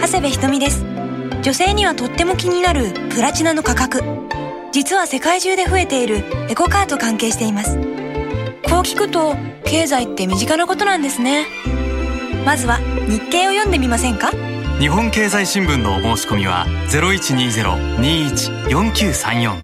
[0.00, 0.84] 長谷部ひとみです。
[1.42, 4.02] 女性にはとっても気になるプラチナの価格。
[4.72, 7.76] 実は世界中で増えているエコカーと関係しています。
[7.76, 7.82] こ
[8.78, 11.46] う聞くと経済って身近なことなんですね。
[12.44, 14.32] まずは日経を読んでみませんか？
[14.78, 19.60] 日本経済新聞のお申し込みは0120-21-4934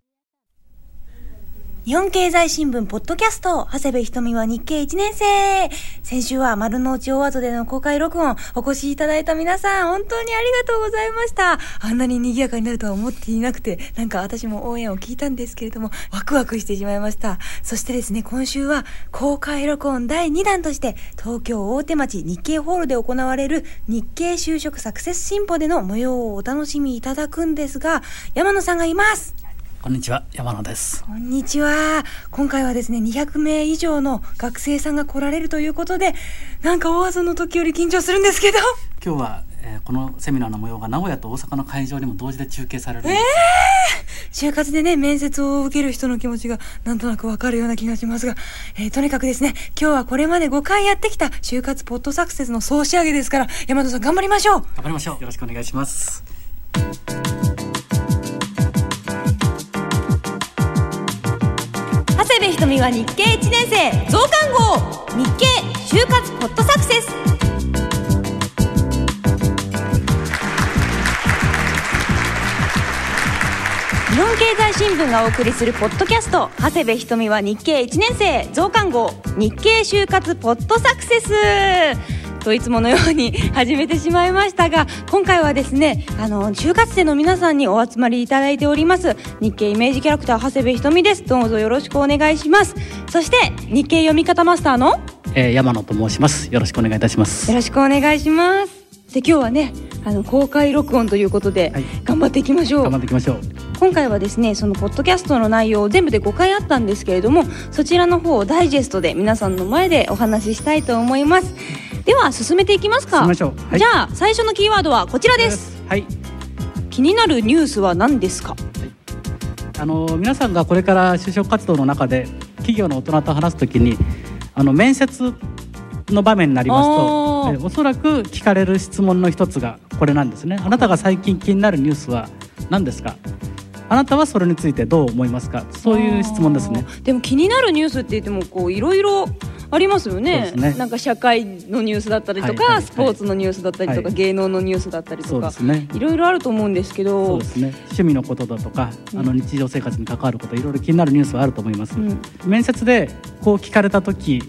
[1.87, 5.71] 日本経済新聞ポッドキャスト、長谷部ひとみは日経1年生。
[6.03, 11.59] 先週は丸の内大和での公開録音、お越しいただいた皆さん、本当にありがとうございました。
[11.81, 17.39] あんなに賑やかになるとは思っていなくて、なんか私も応援を聞いたんですけれども、ワクワクしてしまいました。
[17.63, 28.03] そしてですね、今週は公開録音第2弾として、東京大手町日経ホールで行われる日経就職サクセス進歩での模様をお楽しみいただくんですが、
[28.35, 29.35] 山野さんがいます。
[29.83, 31.03] こんにちは、山野です。
[31.05, 32.05] こんにちは。
[32.31, 36.13] 今回はですね、200名以上の学生さんが来られるということで、
[36.61, 38.59] なんか大技の時より緊張するんですけど。
[39.03, 44.45] 今日は、えー、このセミナーの模様が名古屋と大阪の会場にも同時で中継されるんです。
[44.45, 48.35] えー、就活でね、面接を受ける人の気持ちがなんとなくわかるような気がしますが、
[48.77, 56.23] えー、とにかくですね、今日はこれまで5回やってきた就活ポッドサクセスの総仕上げですから、山田さん頑張りましょう頑張りましょうよろしくお願いします。
[62.71, 64.79] 部ひとみは日経1年生増刊号
[65.17, 65.47] 日経
[65.89, 67.11] 就活ポッドサクセス。
[74.11, 82.20] 日本経済新聞がお送りするポッドキャスト長谷部ひとみは日経1年生増刊号日経就活ポッドサクセス。
[82.41, 89.17] といつものように始めてしまいましたが今回はですねあの就活生の皆さんにお集まりいただいております。
[89.41, 91.25] 日経イメージキャラクター長谷部ひとみです。
[91.25, 92.75] どうぞよろしくお願いします。
[93.11, 93.37] そして
[93.67, 95.01] 日経読み方マスターの、
[95.35, 96.53] えー、山野と申します。
[96.53, 97.51] よろしくお願いいたします。
[97.51, 98.81] よろしくお願いします。
[99.13, 99.73] で今日はね
[100.05, 102.83] あの公開録音ということで、はい、頑張っていきましょう。
[102.85, 103.41] 頑張っていきましょう。
[103.81, 111.55] 今回はですねそのポッドキャストの内容全部で5回あったんですけれどもそちらの方をダイジェストで皆さんの前でお話ししたいと思います
[112.05, 115.83] では進めていきますか、はい、じゃあ最初のキーワードはこちらです。
[115.89, 116.07] はい。
[116.91, 118.59] 気になるニュースは何ですか、はい、
[119.79, 123.97] あの皆さんがこれから就職活動の中で企業の大人と話すときに
[124.55, 125.33] あの面接
[126.09, 130.59] の場面になりますとえおそらく聞かれる質問の一つがこれなんですね。
[130.61, 132.29] あなたが最近気になるニュースは
[132.69, 133.17] 何ですか？
[133.89, 135.65] あなたはそれについてどう思いますか？
[135.71, 136.85] そういう質問ですね。
[137.03, 139.27] でも気になるニュースって言ってもこういろいろ
[139.73, 147.27] ありますよね、ね、なんか社会のニュースだったりとか、はいはいはい、スポーツのニュースだったりとか、はい、芸能のニュースだったりとか、ね、いろいろあると思うんですけど。
[147.27, 147.73] そうですね。
[147.85, 153.11] 趣味のことだとか、うん、あの日常生活に関わることいろいろ気になるニュースはあると思います、うん、面接で
[153.43, 154.43] こう聞かれた時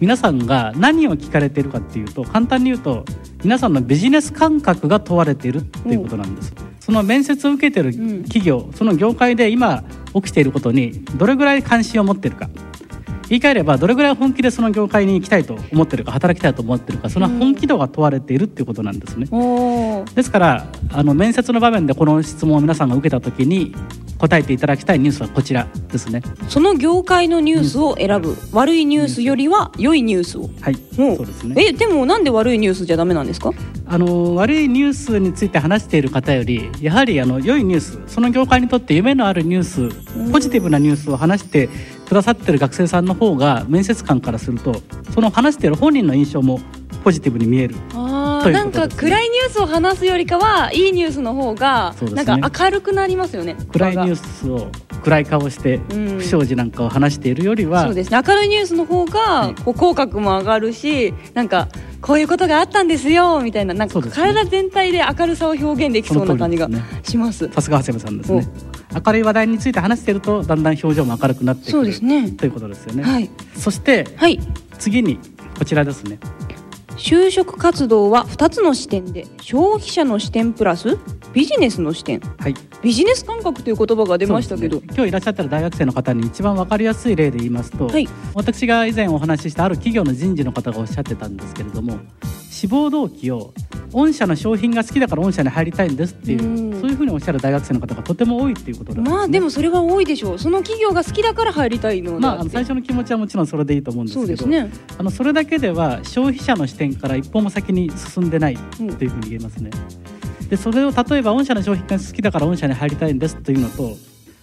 [0.00, 3.04] 皆さんが何を聞かれているかっていうと簡単に言うと
[3.42, 7.92] 皆さんのビジネス感覚が問われているっていうことなんです、うん、その面接を受けてる
[8.24, 12.50] 企業、その業界で今起きていることにどれぐらい関心を持っているか
[13.30, 19.26] 言い換えればどれぐらい本気でその業界に行きたいと思ってるか働きたいと思ってるかその本気度が問われているっていうことなんですね。
[20.14, 23.74] ですからあの面接の場面でこの質問を皆さんが受けた時に
[24.18, 26.22] 答えていただきたいニュースはこちらですね。
[26.48, 30.50] その業界のニュースを選ぶ、悪いニュースよりは良いニュースを。
[30.60, 30.76] はい。
[30.94, 31.54] そうですね。
[31.68, 33.52] えでもなんで悪いニュースじゃダメなんですか？
[33.86, 41.68] あの悪いニュースについて話している方よりやはりあの良いニュースその業界にとって夢のあるニュースポジティブなニュースを話して
[42.10, 44.74] くださってる学生さんの方が面接官からすると
[45.14, 46.58] その話してる本人の印象も
[47.04, 47.76] ポジティブに見える。
[48.42, 54.70] あなんか暗いニュースを話すよりかはいいニュースの方がなんか明るくなりますよね暗いニュースを
[55.02, 58.20] 暗い顔して不祥事なんかを話しているよりは、そうですね。
[58.26, 61.68] 明るいニュースの方がこう口角も上がるしなんか
[62.02, 66.68] こういうことがあったんですよみたいななんか体全体で明るさを表現できそうな感じが
[67.02, 67.50] します。
[67.52, 68.46] さすが長谷部さんですね。
[69.06, 71.72] 明るい話題について話しているとだんだん表情も明るくなってくる。
[71.72, 72.30] そうですね。
[72.32, 73.02] ということですよね。
[73.02, 74.38] はい、そして、はい、
[74.78, 75.18] 次に
[75.58, 76.18] こちらですね。
[77.00, 80.98] 就職活動は2つの視点で消費者の視点プラス
[81.32, 91.98] ビジネスの視点、はい、ビジネス感覚という言葉が出ましたけど、ね、今日いらっしゃったら大学生の方に一番分かりやすい例で言いますと、はい、私が以前お話ししたある企業の人事の方がおっしゃってたんですけれども
[92.60, 93.54] 志望動機を
[93.92, 100.38] 御社の商品が好きだから御社に入りたいんですっていうそういうふうにおっしゃる大学生の方がとても多いっていうことなんです、ね、まあでもそれは多いでしょう。
[100.38, 109.70] その企業が好きだから入りたいのまあ最初の気持ちはもちろんそれでいいと思うんですけど、ね、あのそれだけでは消費者の視点から一歩も先に進んでないというふうに言えますね。
[110.50, 113.96] でそれを例えば御社の商品が好きだから御社に入りたいんですというのと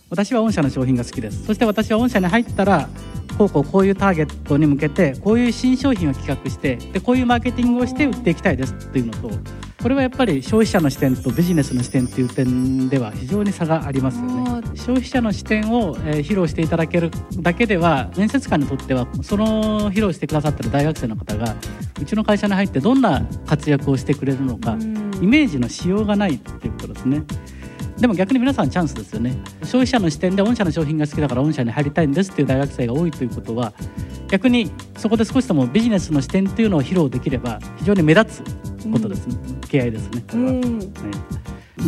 [0.09, 1.45] 私は御社の商品が好きです。
[1.45, 2.89] そして私は御社に入ったら
[3.38, 8.74] こうこうこういうターゲットに向けてこういう新商品を企画してでこういうマーケティングをして売っていきたいです。
[8.74, 9.30] っていうのと
[9.81, 14.62] これはやっぱり消費者の視点とビジネスの視点っていう点では非常に差がありますよね。
[14.75, 17.12] 消費者の視点を、えー、披露していただける
[17.42, 21.56] だけでは面接官にとってはその披露してくださってる大学生の方が
[22.01, 24.77] うちの会社に入ってどんな活躍をしてくれるのか
[25.21, 27.24] イメージのしようがないっていうことですね。
[28.00, 29.36] でも逆に皆さんチャンスですよね。
[29.64, 33.74] 消費者の視点で御社の商品が好きだから御社に入りたいんですっていう大学生が多いということは
[34.28, 40.24] 逆にそこで少しでもビジネスの視点っていうのを披露できれば非常に目立つことですね、うん、敬愛ですね。
[40.30, 40.94] これは、うん、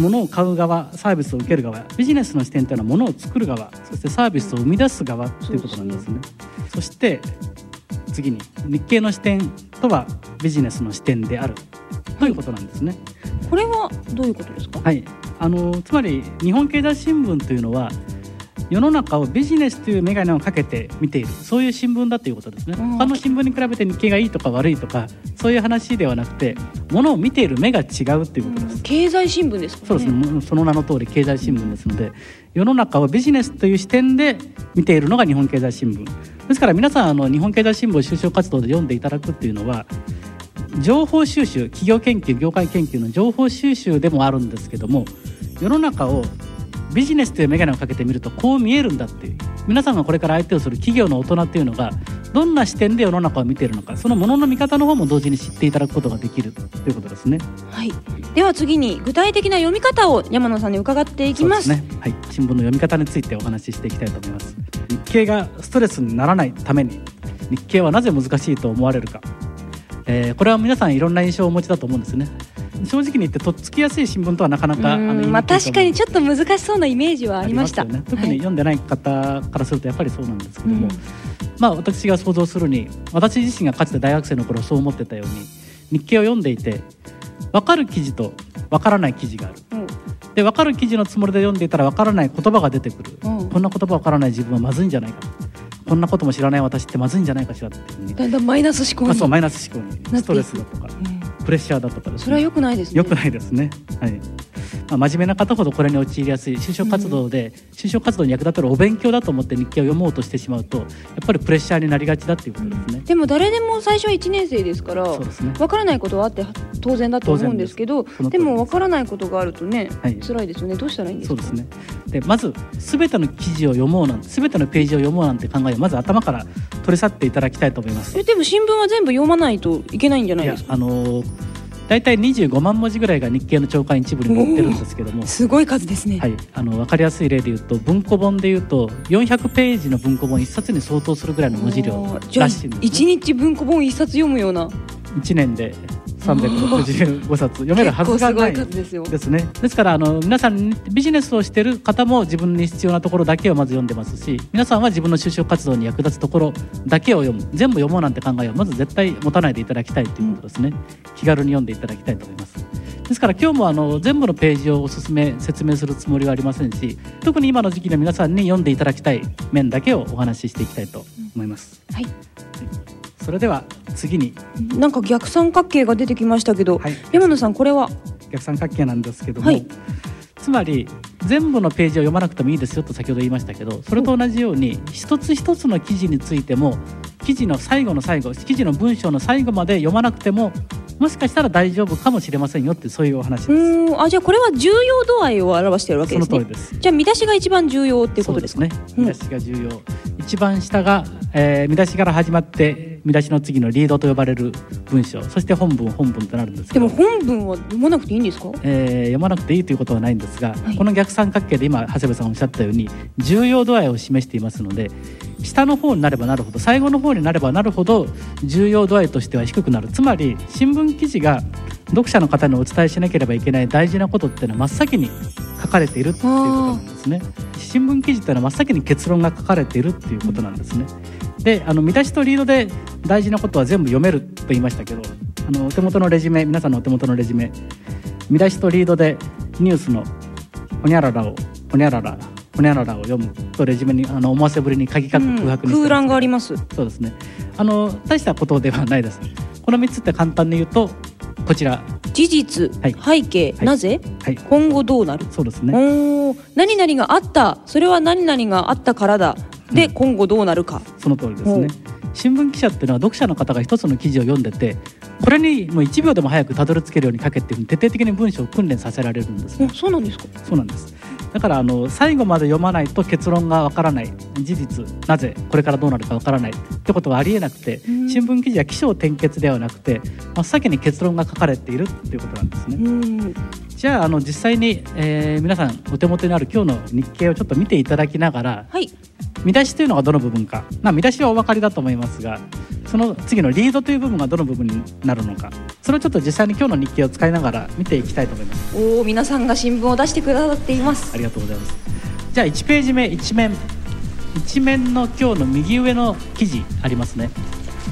[0.02, 6.20] 物を買う側サービスを受ける側ビジネスの視点というのは物を作る側そしてサービスを生み出す側ということなんですね。
[6.74, 7.22] そして
[8.12, 9.50] 次に日経の視点
[9.82, 10.06] とは
[10.42, 11.56] ビジネスの視点である
[12.20, 12.96] ということなんですね、
[13.50, 14.80] これはどういうことですか？
[14.82, 15.04] はい。
[15.40, 17.90] あのつまり日本経済新聞というのは
[18.70, 21.28] 世の中をビジネスという眼鏡をかけて見ている。
[21.28, 26.56] そういう新聞だということですね、他の新聞に比べて日経がいいとか悪いとかそういう話ではなくて
[26.92, 30.42] ものを見ている目が違うということです、経済新聞ですか、ね、そうですね。
[30.42, 32.12] その名の通り経済新聞ですので
[32.54, 34.38] 世の中をビジネスという視点で
[34.76, 36.06] 見ているのが日本経済新聞。
[36.48, 39.86] ですから皆さんあの日本経済新聞を就職活動で読んでいただくっていうのは
[40.80, 45.06] 情報収集企業研究業界研究の情報収集でもあるんですけども
[45.62, 46.24] 世の中を
[46.94, 49.38] ビジネスという眼鏡をかけてみるとこう見えるんだっていう
[49.68, 51.92] 皆さんがこれから相手をする企業の大人っていうのが
[52.34, 57.40] どんな視点で世の中を見ているのかそのものの見方の方も同時に知っていただくことができるということですね。
[57.72, 57.92] はい。
[58.36, 61.70] では次に具体的な読み方を山野さんに伺っていきます。
[61.70, 61.84] ね。
[62.00, 62.16] はい。
[62.30, 64.56] 新聞の読み方についてお話ししていきたいと思います。
[64.90, 67.00] 日経がストレスにならないために
[67.50, 69.22] 日経はなぜ難しいと思われるか。
[70.06, 72.28] えー、これは皆さんいろんな印象をお持ちだと思うんですね。
[72.86, 80.98] 正直に言ってとっつきやすい新聞とはなかなかあのまあ確かにちょっと難しそうなイメージはありました、ね、特に読んでない方からするとやっぱりそうなんですけども、はい、
[81.60, 86.82] まあ私が想像するに私自身がかつて大学生の頃そう思ってたように日経を読んでいて
[87.52, 88.34] 分かる記事と
[88.70, 89.88] 分からない記事がある、うん、
[90.36, 95.20] で分かる記事のつもりで読んでいたら分からない言葉が出てくる、うん、こんな言葉分からない自分はまずいんじゃないか。
[95.88, 98.14] こんなことも知らない私ってまずいんじゃないかしらっていうに。
[98.14, 100.22] だんだんマイナス思考に、まあ、そうマイナス思考に。
[100.22, 101.19] ストレスだとか、うん
[101.50, 102.98] プレッシャーだとか、ね、それは良くないですね。
[103.00, 103.72] 良くないですね。
[104.00, 104.22] はい
[104.90, 110.88] まあ、真面目な方ほどこれに陥りやすい就職活動で、就職活動に役立てるお勉強だと思って日記を読もうとしてしまうとやっ
[111.26, 115.52] ぱりプレッシャーになりがちだっていうことですね、でも誰でも最初は1年生ですからすね。
[115.58, 116.46] 分からないことはあって
[116.82, 120.76] 当然だと思うんですけどでも分からないことがあるとね、はい、辛いですよね。
[120.76, 121.42] どうしたらいいんですか？
[121.44, 121.68] そうですね。
[122.08, 126.46] でまず全ての記事を読もうなんて全てのページを読もうなんて考えをまず頭から
[126.84, 128.18] 取り去っていただきたいと思います。
[128.18, 130.74] えでも新聞は全部読まないといけないんじゃないですか？
[130.74, 131.26] あのー
[131.90, 135.26] 大体25万文字ぐらいが日経の朝刊一部に載ってるんですけども。
[135.26, 141.94] すごい数ですね、はい、あの分かりやすい例で言うと文庫本で言うと400ページの文庫本1冊に相当するぐらいの文字量
[142.36, 144.70] らしいんです、ね、1日文庫本1冊読むような。
[145.10, 145.74] 1年で
[146.36, 147.54] 365冊。
[147.60, 149.48] 読めるはずがないですね。
[149.62, 156.54] ですからあの皆さんビジネスをしている方も自分に必要なところだけをまず読んでますし皆さんは自分の就職活動に役立つところ
[156.86, 157.50] だけを読む。
[157.54, 162.66] 全部読もうなんて考えはまず絶対持たないでいただきたいということですね、うん、気軽に読んでいただきたいと思います。
[163.08, 169.22] ですから今日もあの全部のページをおすすめ説明するつもりはありませんし特に今の時期の皆さんに読んでいただきたい
[169.52, 172.99] 面だけをお話ししていきたいと思います、はい
[173.30, 173.64] それでは
[173.96, 174.34] 次に。
[174.76, 177.88] なんか逆三角形が出てきましたけど、はい、山野さんこれは？
[178.32, 179.68] 逆三角形なんですけども、はい、
[180.36, 180.88] つまり
[181.28, 186.76] 全部のページを読まなくてもいいですよと先ほど言いましたけどそれと同じように一つ一つの記事についても
[187.24, 190.52] 記事の最後の最後記事の文章の最後まで読まなくても
[190.98, 194.02] もしかしたら大丈夫かもしれませんよってそういうお話です。
[194.02, 196.80] あじゃあこれは重要度合いを表しているわけですね。
[196.80, 199.82] じゃあ見出しが一番重要っていうことですね、見出しが重要、
[200.18, 204.52] 一番下が、えー、見出しから始まって見出しの次のリードと呼ばれる
[204.86, 212.88] 文章そして本文本文となるんですでも本文は読まなくていいんですか、えー、読まなくていいということはないんですが、はい、この逆三角形で今長谷部さんおっしゃったように
[213.18, 214.92] 重要度合いを示していますので
[215.44, 218.06] 下の方になればなるほど最後の方になればなるほど
[218.44, 219.88] 重要度合いとしては低くなる。
[219.88, 221.42] つまり新聞記事が
[221.88, 225.10] 読者の方にお伝えしなければいけない大事なことっていうのは真っ先に
[225.62, 227.22] 書かれているっていうことなんですね。
[227.70, 230.86] 新聞記事っていうのは真っ先に結論が書かれているっていうことなんですね
[231.44, 232.68] であの見出しとリードで
[233.02, 235.02] 大事なことは全部読めると言いましたけど
[235.48, 237.52] あのお手元のレジュメ皆さんのお手元のレジュメ
[238.30, 239.18] 見出しとリードで
[239.60, 240.04] ニュースの
[240.82, 241.36] ほにゃららを
[241.72, 242.18] ほにゃらら
[242.56, 246.56] ほにゃららを読むとレジュメにあの思わせぶりに鍵括弧空白に空欄があります。
[246.76, 247.14] そうですね。
[247.58, 249.20] あの大したことではないです。
[249.64, 250.90] この3つって簡単に言うと
[251.48, 251.82] こちら。
[252.12, 255.26] 事実、はい、背景、はい、なぜ、はい、今後どうなる？
[255.32, 255.74] そうですね。
[255.74, 257.60] お何々があった。
[257.66, 259.38] それは何々があったからだ
[259.72, 260.82] で、うん、今後どうなるか。
[260.98, 261.68] その通りですね。
[262.14, 264.78] 新聞記者っていうのは読者の方が一つの記事を読んでて
[265.24, 270.26] これにもう1秒でも早くたどり着けるように書けっていう徹底的に文章を訓練させられるんです、ね、そうなんですか。
[270.44, 270.96] そうなんです。
[271.32, 274.12] だからあの最後まで読まないと結論がわからない。
[274.42, 275.08] 事実。
[275.08, 275.36] なぜ？
[275.50, 276.52] これからどうなるかわからない。
[276.52, 278.10] ってことはありえなくてうん。
[278.10, 280.02] 新聞記事は起承転結ではなくて
[280.36, 282.76] 真っ先に結論が書かれているっていうことなんですね。
[282.76, 283.36] うん
[283.80, 288.90] じゃああの実際に、えー皆さんお手元にある今日の日経をちょっと見ていただきながらはい。
[289.46, 292.42] 見出しというのがどの部分か、まあ、見出しはお分かりだと思いますが
[292.88, 295.50] その次のリードという部分がどの部分になるのか。
[295.82, 298.78] それをちょっと実際に今日の日経を使いながら見ていきたいと思います。
[298.78, 301.14] おお皆さんが新聞を出してくださっています。
[301.14, 301.78] ありがとうございます。
[302.34, 303.54] じゃあ1ページ目1面。
[304.36, 307.30] 1面の今日の右上の記事ありますね、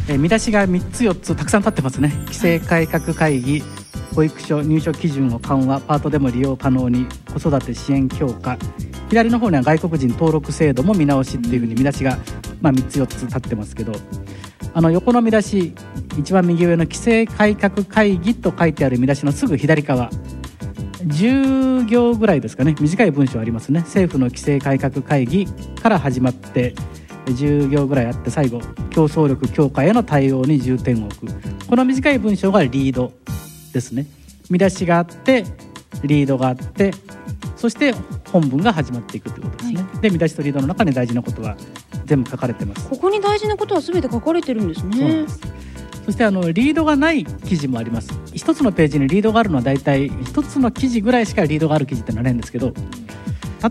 [0.10, 2.12] えー見出しが3つ4つたくさん立ってますね。
[2.26, 3.64] 規制改革会議
[4.18, 8.58] 保育所入所基準を緩和パートでも利用可能に子育て支援強化。
[9.10, 12.18] 左の方には外国人登録制度も見直しっていうふうに見出しが、
[12.60, 13.94] まあ、3つ4つ立ってますけど
[14.74, 15.76] あの横の見出し
[16.18, 20.10] 一番右上の規制改革会議と書いてある見出しのすぐ左側。
[21.06, 22.76] 10行ぐらいですかね。
[22.82, 23.82] 短い文章ありますね。
[23.82, 25.46] 政府の規制改革会議
[25.80, 26.74] から始まって
[27.28, 31.28] 10行ぐらいあって最後競争力強化への対応に重点を置く。
[31.68, 33.14] この短い文章がリード。
[33.72, 34.06] ですね。
[34.50, 35.46] 見出しがあって
[36.04, 36.94] リードがあって
[37.56, 37.94] そして
[38.32, 41.58] 本文が始まっていくということですね、で見出しとリードの中に大事なことは
[42.06, 42.88] 全部書かれてます。
[42.88, 45.26] ここに大事なことは全て書かれてるんですね。
[46.06, 48.10] そしてあのリードがない記事もあります。
[48.34, 52.74] 一つのページにリードがあるのは大体一つの記事ぐらいしかリードがある記事ってのはないんですけど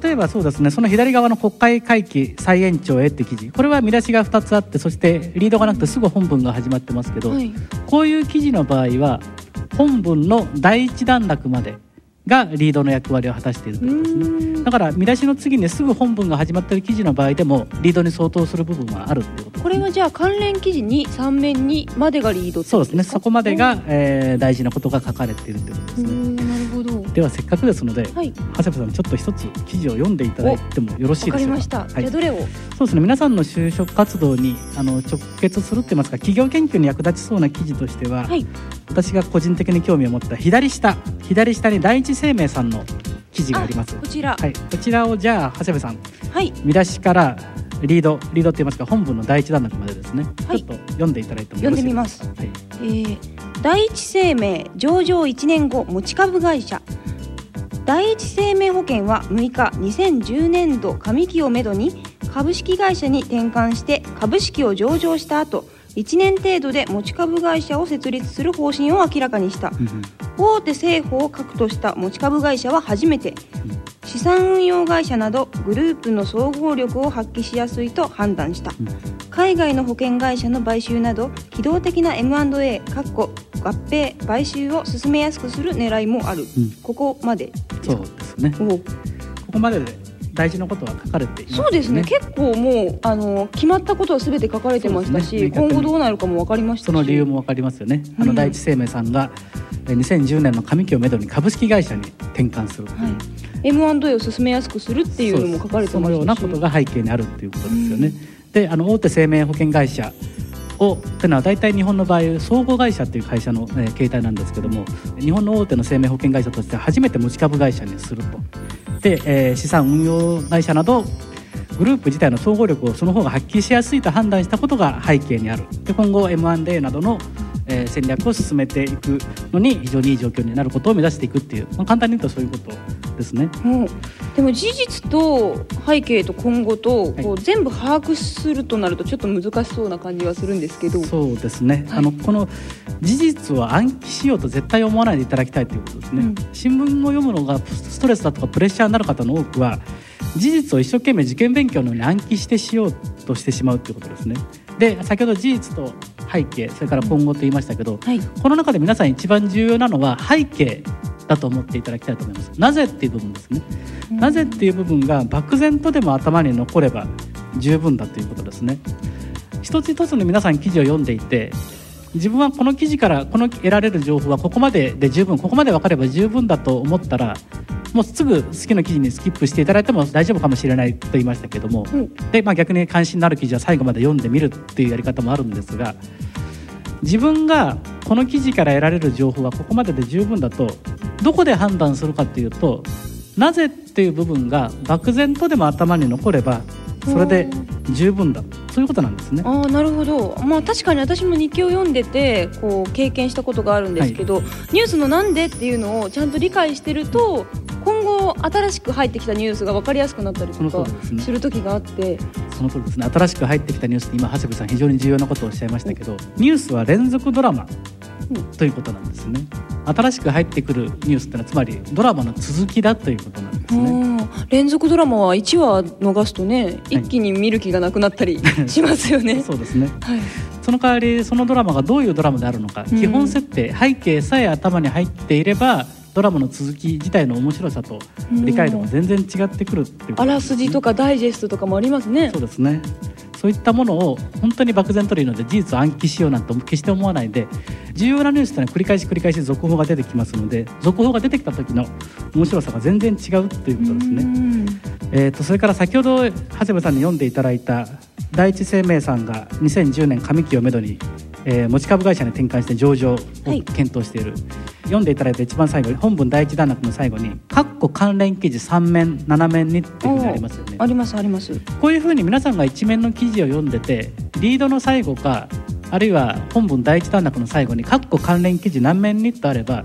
[0.02, 3.50] 例えばそうですねその左側の国会会期再延長へって記事。
[3.52, 7.52] これは見出しが2つあってそしてリードがなくてすぐ本文が始まってますけど、はい。
[7.86, 9.20] こういう記事の場合は
[9.76, 11.76] 本文の第一段落まで
[12.26, 14.64] がリードの役割を果たしているとういうことですね。
[14.64, 23.04] だから見出しの次にすぐ本文が始まっている記事の場合でもリードに相当する部分はあるっていうことですこれはじゃあ関連記事に3面にまでがリードそうですね。
[23.04, 26.45] そこまでが、えー大事なことが書かれているということですね
[27.16, 28.30] ではせっかくですので、はい。
[28.30, 31.46] 長谷部さんちょっと一つ記事を読んでいただいてもよろしいでしょうか？
[31.46, 31.88] わかりました、はい。
[31.88, 32.35] じゃあどれを。
[32.76, 33.00] そうですね。
[33.00, 38.46] 皆さんの就職活動にあの直結するって言いますか企業研究に役立ちそうな記事としては、はい。
[38.90, 42.85] 私が個人的に興味を持った左下左下に第一生命さんの
[43.32, 43.96] 記事があります。
[43.96, 44.37] こちら。
[44.38, 45.99] はい、こちらをじゃあ長谷部さん
[46.32, 46.52] はい。
[46.66, 47.38] 見出しから
[47.83, 50.64] リードリードって言いますか本文の第一段落までですね、はい。
[50.64, 52.25] ちょっと読んでいただいてもよろしいですか？
[52.25, 52.49] 読んはい。
[52.83, 53.18] えー
[53.62, 56.80] 第一生命上場1年後持ち株会社。
[57.85, 62.02] 第一生命保険は6日2010年度上期をめどに
[62.33, 65.64] 株式会社に転換して株式を上場した後
[65.96, 69.68] 1年程度で持ち株会社を設立する方針を明らかにした。
[69.68, 70.02] うんうん。
[70.36, 73.34] 大手政府を核とした持ち株会社は初めて。
[74.04, 78.72] 資産運用会社などグループの総合力を発揮しやすいと判断した。
[78.78, 78.88] うん。
[79.30, 83.30] 海外の保険会社の買収など機動的な M&A かっこ
[83.62, 86.70] 合併買収を進めやすくする狙いもある、うん。
[86.82, 87.52] ここまで。
[87.82, 88.54] そうですね。
[88.60, 88.82] おこ
[89.54, 89.92] こまでで
[90.37, 92.05] 大事なことは書かれていますそうですね。
[92.05, 95.50] 結構もうあの決まったことは全て書かれてましたし、ね。
[95.50, 96.87] 今後どうなるかも分かりましたし。
[96.87, 98.28] その理由もわかりますよね、あうん。
[98.28, 99.31] の第一生命さんが
[99.88, 102.88] えー2010年の上期をめどに株式会社に転換する。
[102.88, 103.09] は
[103.64, 106.16] い、M&A を進めやすくするっていうのも書かれてそましたし。
[106.16, 108.12] のようなことが背景にあるっていうことですよね、
[108.52, 110.12] であの大手生命保険会社
[110.78, 114.85] をというのは大体日本の場合総合会社っていう会社の、えー形態なんですけども
[115.19, 118.28] 日本の大手の生命保険会社として初めて持ち株会社にすると。
[118.33, 118.38] で、
[119.08, 121.04] えー資産運用会社など
[121.78, 125.64] グループ自体の総合力をその方が発揮しやすいと判断したことが背景にある。
[125.84, 127.18] で今後 M&A などの、
[127.66, 129.18] えー戦略を進めていく
[129.52, 132.73] のに非常にいい状況になることを目指していくっていう、まあ、簡単に言うとそういうこと
[133.16, 133.49] ですね。
[133.64, 133.87] うん。
[134.35, 137.23] でも事実と背景と今後とはい。
[137.23, 141.02] こう全部把握するとなるとちょっと難しそうな感じはするんですけど。
[141.04, 141.99] そうですね、はい。
[141.99, 142.49] あのこの
[143.00, 146.35] 事実を暗記しようと絶対思わないでいただきたいということですね、うん。
[146.52, 149.78] 新聞を読むのがストレスだとかプレッシャーになる方の多くは
[150.37, 152.92] 事実を一生懸命受験勉強のように暗記してしよう
[153.26, 154.37] としてしまうということですね
[154.78, 155.92] で先ほど事実と
[156.30, 158.21] 背景それから今後と言いましたけど、はい。
[158.21, 160.83] この中で皆さん一番重要なのは背景
[161.28, 162.61] だと思っていただきたいと思います。
[162.61, 163.62] なぜっていう部分ですね。
[164.11, 167.06] なぜっていう部分が漠然とでも頭に残れば
[167.59, 168.78] 十分だということですね。
[169.62, 171.50] 一つ一つの皆さん記事を読んでいて
[172.14, 177.36] 自分はこの記事からこの得られる情報はここまでで十分ここまで分かれば十分だと思ったら
[177.92, 182.14] もうすぐ好きな記事にスキップしていただいても大丈夫かもしれないと言いましたけども、うん。
[182.30, 185.94] で、まあ、逆に関心のある記事は最後まで読んでみるっていうやり方もあるんですが
[187.02, 190.68] 自分がこの記事から得られる情報はここまでで十分だと
[191.22, 192.82] どこで判断するかっていうと
[193.36, 196.62] なぜっていう部分が漠然とでも頭に残れば
[197.12, 197.48] それで
[197.90, 198.42] 十分だ。
[198.72, 199.42] そういうことなんですね。
[199.44, 207.46] ああなるほど、まあ、確かに私も日記を読んでてこう経験したことがあるんですけど、はい、ニュースのなんでっていうのをちゃんと理解してると
[207.84, 210.86] 今後新しく入ってきたニュースが分かりやすくなったりとか
[211.20, 212.18] する時があって。
[212.56, 213.06] その通りですね。
[213.12, 217.66] 新しく入ってきたニュースって今長谷部さん非常に重要なことをおっしゃいましたけどニュースは連続ドラマ
[218.56, 219.40] ということなんですね。
[219.84, 224.28] 新しく入ってくるニュースってのはつまりドラマの続きだということなんですね。
[224.48, 229.42] 連続ドラマは1話逃すとね一気に見る気がなくなったり しますよね。
[229.42, 230.20] そうですね、はい、
[230.62, 235.86] その代わりそのドラマがどういうドラマであるのか、基本設定背景さえ頭に入っていれば
[236.16, 237.99] ドラマの続き自体の面白さと
[238.32, 242.30] 理解度が全然違ってくるっていう、ね、あらすじとかダイジェストとかもありますね。
[242.32, 242.80] そうですね。
[243.37, 247.46] そういったものを本当に漠然というので事実を暗記しようなんて決して思わないで
[247.92, 251.85] 重要なニュースというのは繰り返し繰り返し続報が出てきますので続報が出てきた時の
[252.35, 254.66] 面白さが全然違うということですね。
[255.12, 257.87] えーと、それから先ほど長谷部さんに読んでいただいた
[258.32, 260.99] 第一生命さんが2010年上期をめどに
[261.49, 264.42] えー、持ち株会社に転換して上場を検討している、はい、
[264.87, 270.76] 読んでいただいた一番最後に本文第一段落の最後に「括弧関連記事3面7面に」っていうふうにありますよね。
[270.78, 271.61] ありますあります。
[271.81, 275.49] こういうふうに皆さんが一面の記事を読んでてリードの最後か
[275.90, 279.85] あるいは本文第一段落の最後に「括弧関連記事何面に」とあれば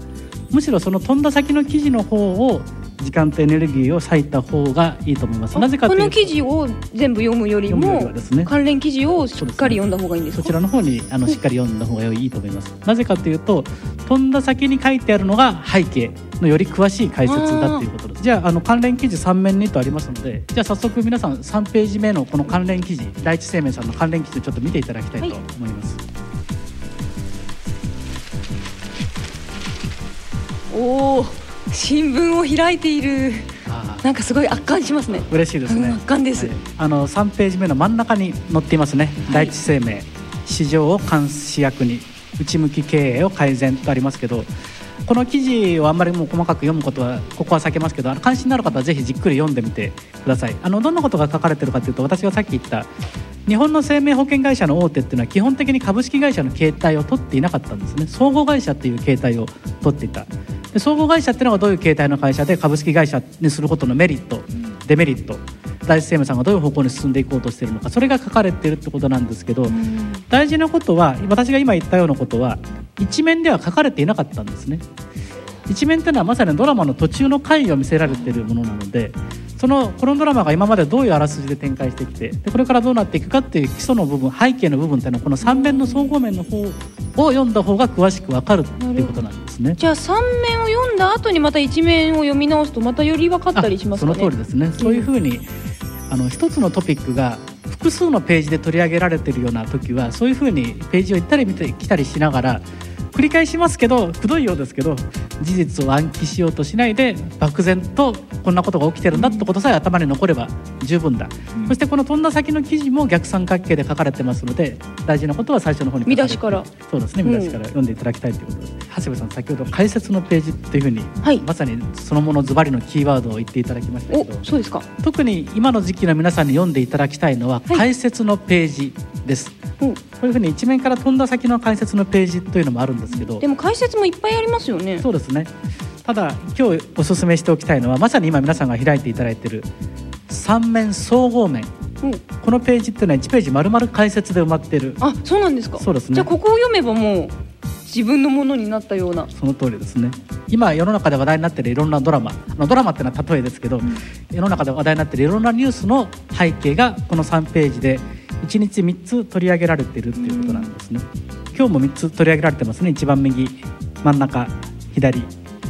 [0.51, 2.61] むしろその飛んだ先の記事の方を
[3.01, 5.59] 時間とエネルギーを割いた方がいいと思います。
[5.59, 12.71] なぜかこの記事を全部読むよりもね、関連記事をしっかり読んだ方がいいんですそちらの方にあのしっかり読んだ方がいいと思います。
[12.85, 13.63] なぜかというと
[14.07, 18.23] 飛んだ先に書いてあるのが背景のより詳しい解説だということです。
[18.23, 25.97] じゃああの関連記事3面にとありますので、じゃあ早速皆さん3ページ目のこの関連記事、第一生命さんの関連記事をちょっと見ていただきたいと思います。
[30.73, 31.25] はい、おお、
[31.73, 33.33] 新聞を開いている。
[34.03, 35.21] なんかすごい圧巻しますね。
[35.31, 35.89] 嬉しいですね。
[35.89, 39.05] 圧巻です、はい、あの三ページ目の真ん中に載っていますね。
[39.05, 40.01] はい、第一生命
[40.45, 41.99] 市場を監視役に
[42.39, 44.43] 内向き経営を改善とありますけど。
[45.05, 49.91] この記事をあんまりもう細かく読むことはここは避けますけど関心のある方はぜひじっくり読んでみて
[50.23, 52.85] くださいあのどんなことが書かれてるかというと私がさっき言った
[53.47, 59.47] 日本の生命保険会社の大手っていうのは基本的に株式会社の形態を取っていなかったんですね総合会社っていう形態を
[59.81, 60.27] 取っていた
[60.73, 64.41] で総合会社っていうのがどういう形態の会社で株式会社にすることのメリット
[64.87, 65.37] デメリット
[65.85, 69.67] 第一生命さんがどういう方向に進んでいこうとしているのかそれが書かれているってことなんですけど
[70.29, 72.57] 大事なことは私が今言ったようなことは
[72.99, 74.79] 一面では書かれていなかったんですね。
[75.71, 79.11] 一面っていうのはまさにドラマの途中の回を見せられているものなので
[79.57, 86.71] そのこのドラマが今までどういうあらすじで展開してきてでこれからどうなっていくかっていう基礎の部分背景の部分っていうのはこの3面の総合面の方を
[87.15, 89.75] 読んだ方が詳しく分かるっていうことなんですね。
[89.75, 94.15] じゃあ3面を読んだ後にまた1面を読み直すとまたより分かったりしますかね。
[94.15, 95.39] その通りですね、そういうふうに
[96.09, 97.37] あの一つのトピックが
[97.69, 102.61] 複数のページで取り上げられているような時はそういうふうにページを行ったり見てきたりしながら
[103.21, 104.95] 繰り返しますけどくどいようですけど
[105.43, 110.47] 事実を暗記しようとしないで漠然とこんなことが起きてるんだってことさえ頭に残れば
[110.81, 116.63] 十分だ、うん、そしてこの飛んだ先の記事も逆三角形で書かれてますので大事なことは最初の方に見出しから。
[116.89, 124.81] そうですね見出しから読んでいただきたいということで、うん、長谷部さん先ほど解説のページっていうふうに、はい、まさにそのものズバリのキーワードを言っていただきましたけどそうですか。
[125.03, 128.93] 特に今の時期の皆さんに読んでいただきたいのは解説のページ
[129.25, 133.39] です、はい、こういうふうに一面から飛んだ先の解説のページというのもあるんですけど。
[133.39, 134.99] でも解説もいっぱいありますよね。
[134.99, 135.45] そうですね。
[136.03, 139.63] ただ今日お勧めしておきたいのはまさに今皆さんが開いていただいている
[140.29, 141.63] 三面総合面、
[142.03, 144.95] うん、このページっていうのは1ページ丸々解説で埋まってる。
[144.99, 145.79] あそうなんですか。
[145.79, 146.15] そうですね。
[146.15, 147.29] じゃあここを読めばもう
[147.85, 149.27] 自分のものになったような。
[149.29, 150.11] その通りですね。
[150.47, 152.33] 今世の中で話題になっているいろんなドラマ。
[152.57, 153.95] のドラマっていうのは例えですけど、うん、
[154.31, 157.99] 世の中で話題になっているいろんなニュースの背景がこの3ページで
[158.47, 160.99] 1日3つ取り上げられているっていうことなんですね、
[161.61, 162.89] 今日も3つ取り上げられてますね。
[162.89, 163.47] 一番右
[164.03, 164.47] 真ん中
[164.95, 165.21] 左。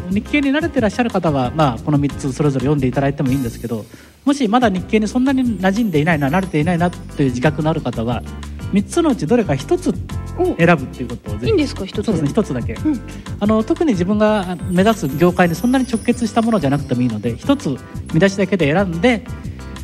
[0.10, 3.84] 日経に慣れてらっしゃる方は、まあ、この3つそれぞれ読んでいただいてもいいんですけど
[4.24, 8.24] もしまだ日経にそんなに馴染んでいないな慣れていないなという自覚のある方は
[8.72, 9.94] 3つのうちどれか1つ
[10.58, 11.86] 選ぶっていうことをいいんですか？
[11.86, 13.02] 一つそうですね一つだけ、うん、
[13.42, 17.76] あの特に自分が目指す業界にそんなに直結したものじゃなくてもいいので一つ
[18.14, 19.26] 見出しだけで選んで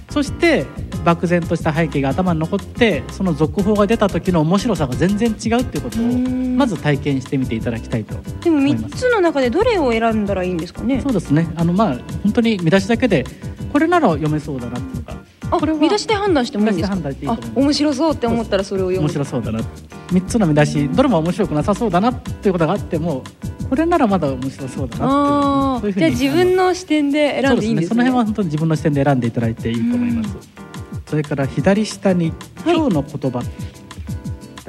[0.10, 0.65] そして
[1.04, 11.02] 漠然とした背景が頭に残ってその続報が出た時の面白さが全然違うっていうことをまず体験してみていただきたいとでも3つの中でどれを選んだらいいんですかね？
[11.02, 11.48] そうですね。
[11.56, 13.26] あのまあ本当に見出しだけで
[13.72, 15.17] これなら読めそうだなとか
[15.50, 16.98] あこれ見出しで判断してもいいんですか？
[17.56, 19.08] 面白そうって思ったらそれを読む。
[19.08, 23.24] 面白そうだな3つの見出しどれも面白くなさそうだなっていうことがあっても
[23.70, 27.88] これならまだ面白そうだなじゃあ自分の視点で選んでいいんですね。
[27.90, 30.36] その辺は本当に自分の視点で選んでいただいていいと思います。
[31.06, 32.34] それから左下に
[32.66, 33.50] はい今日の言葉って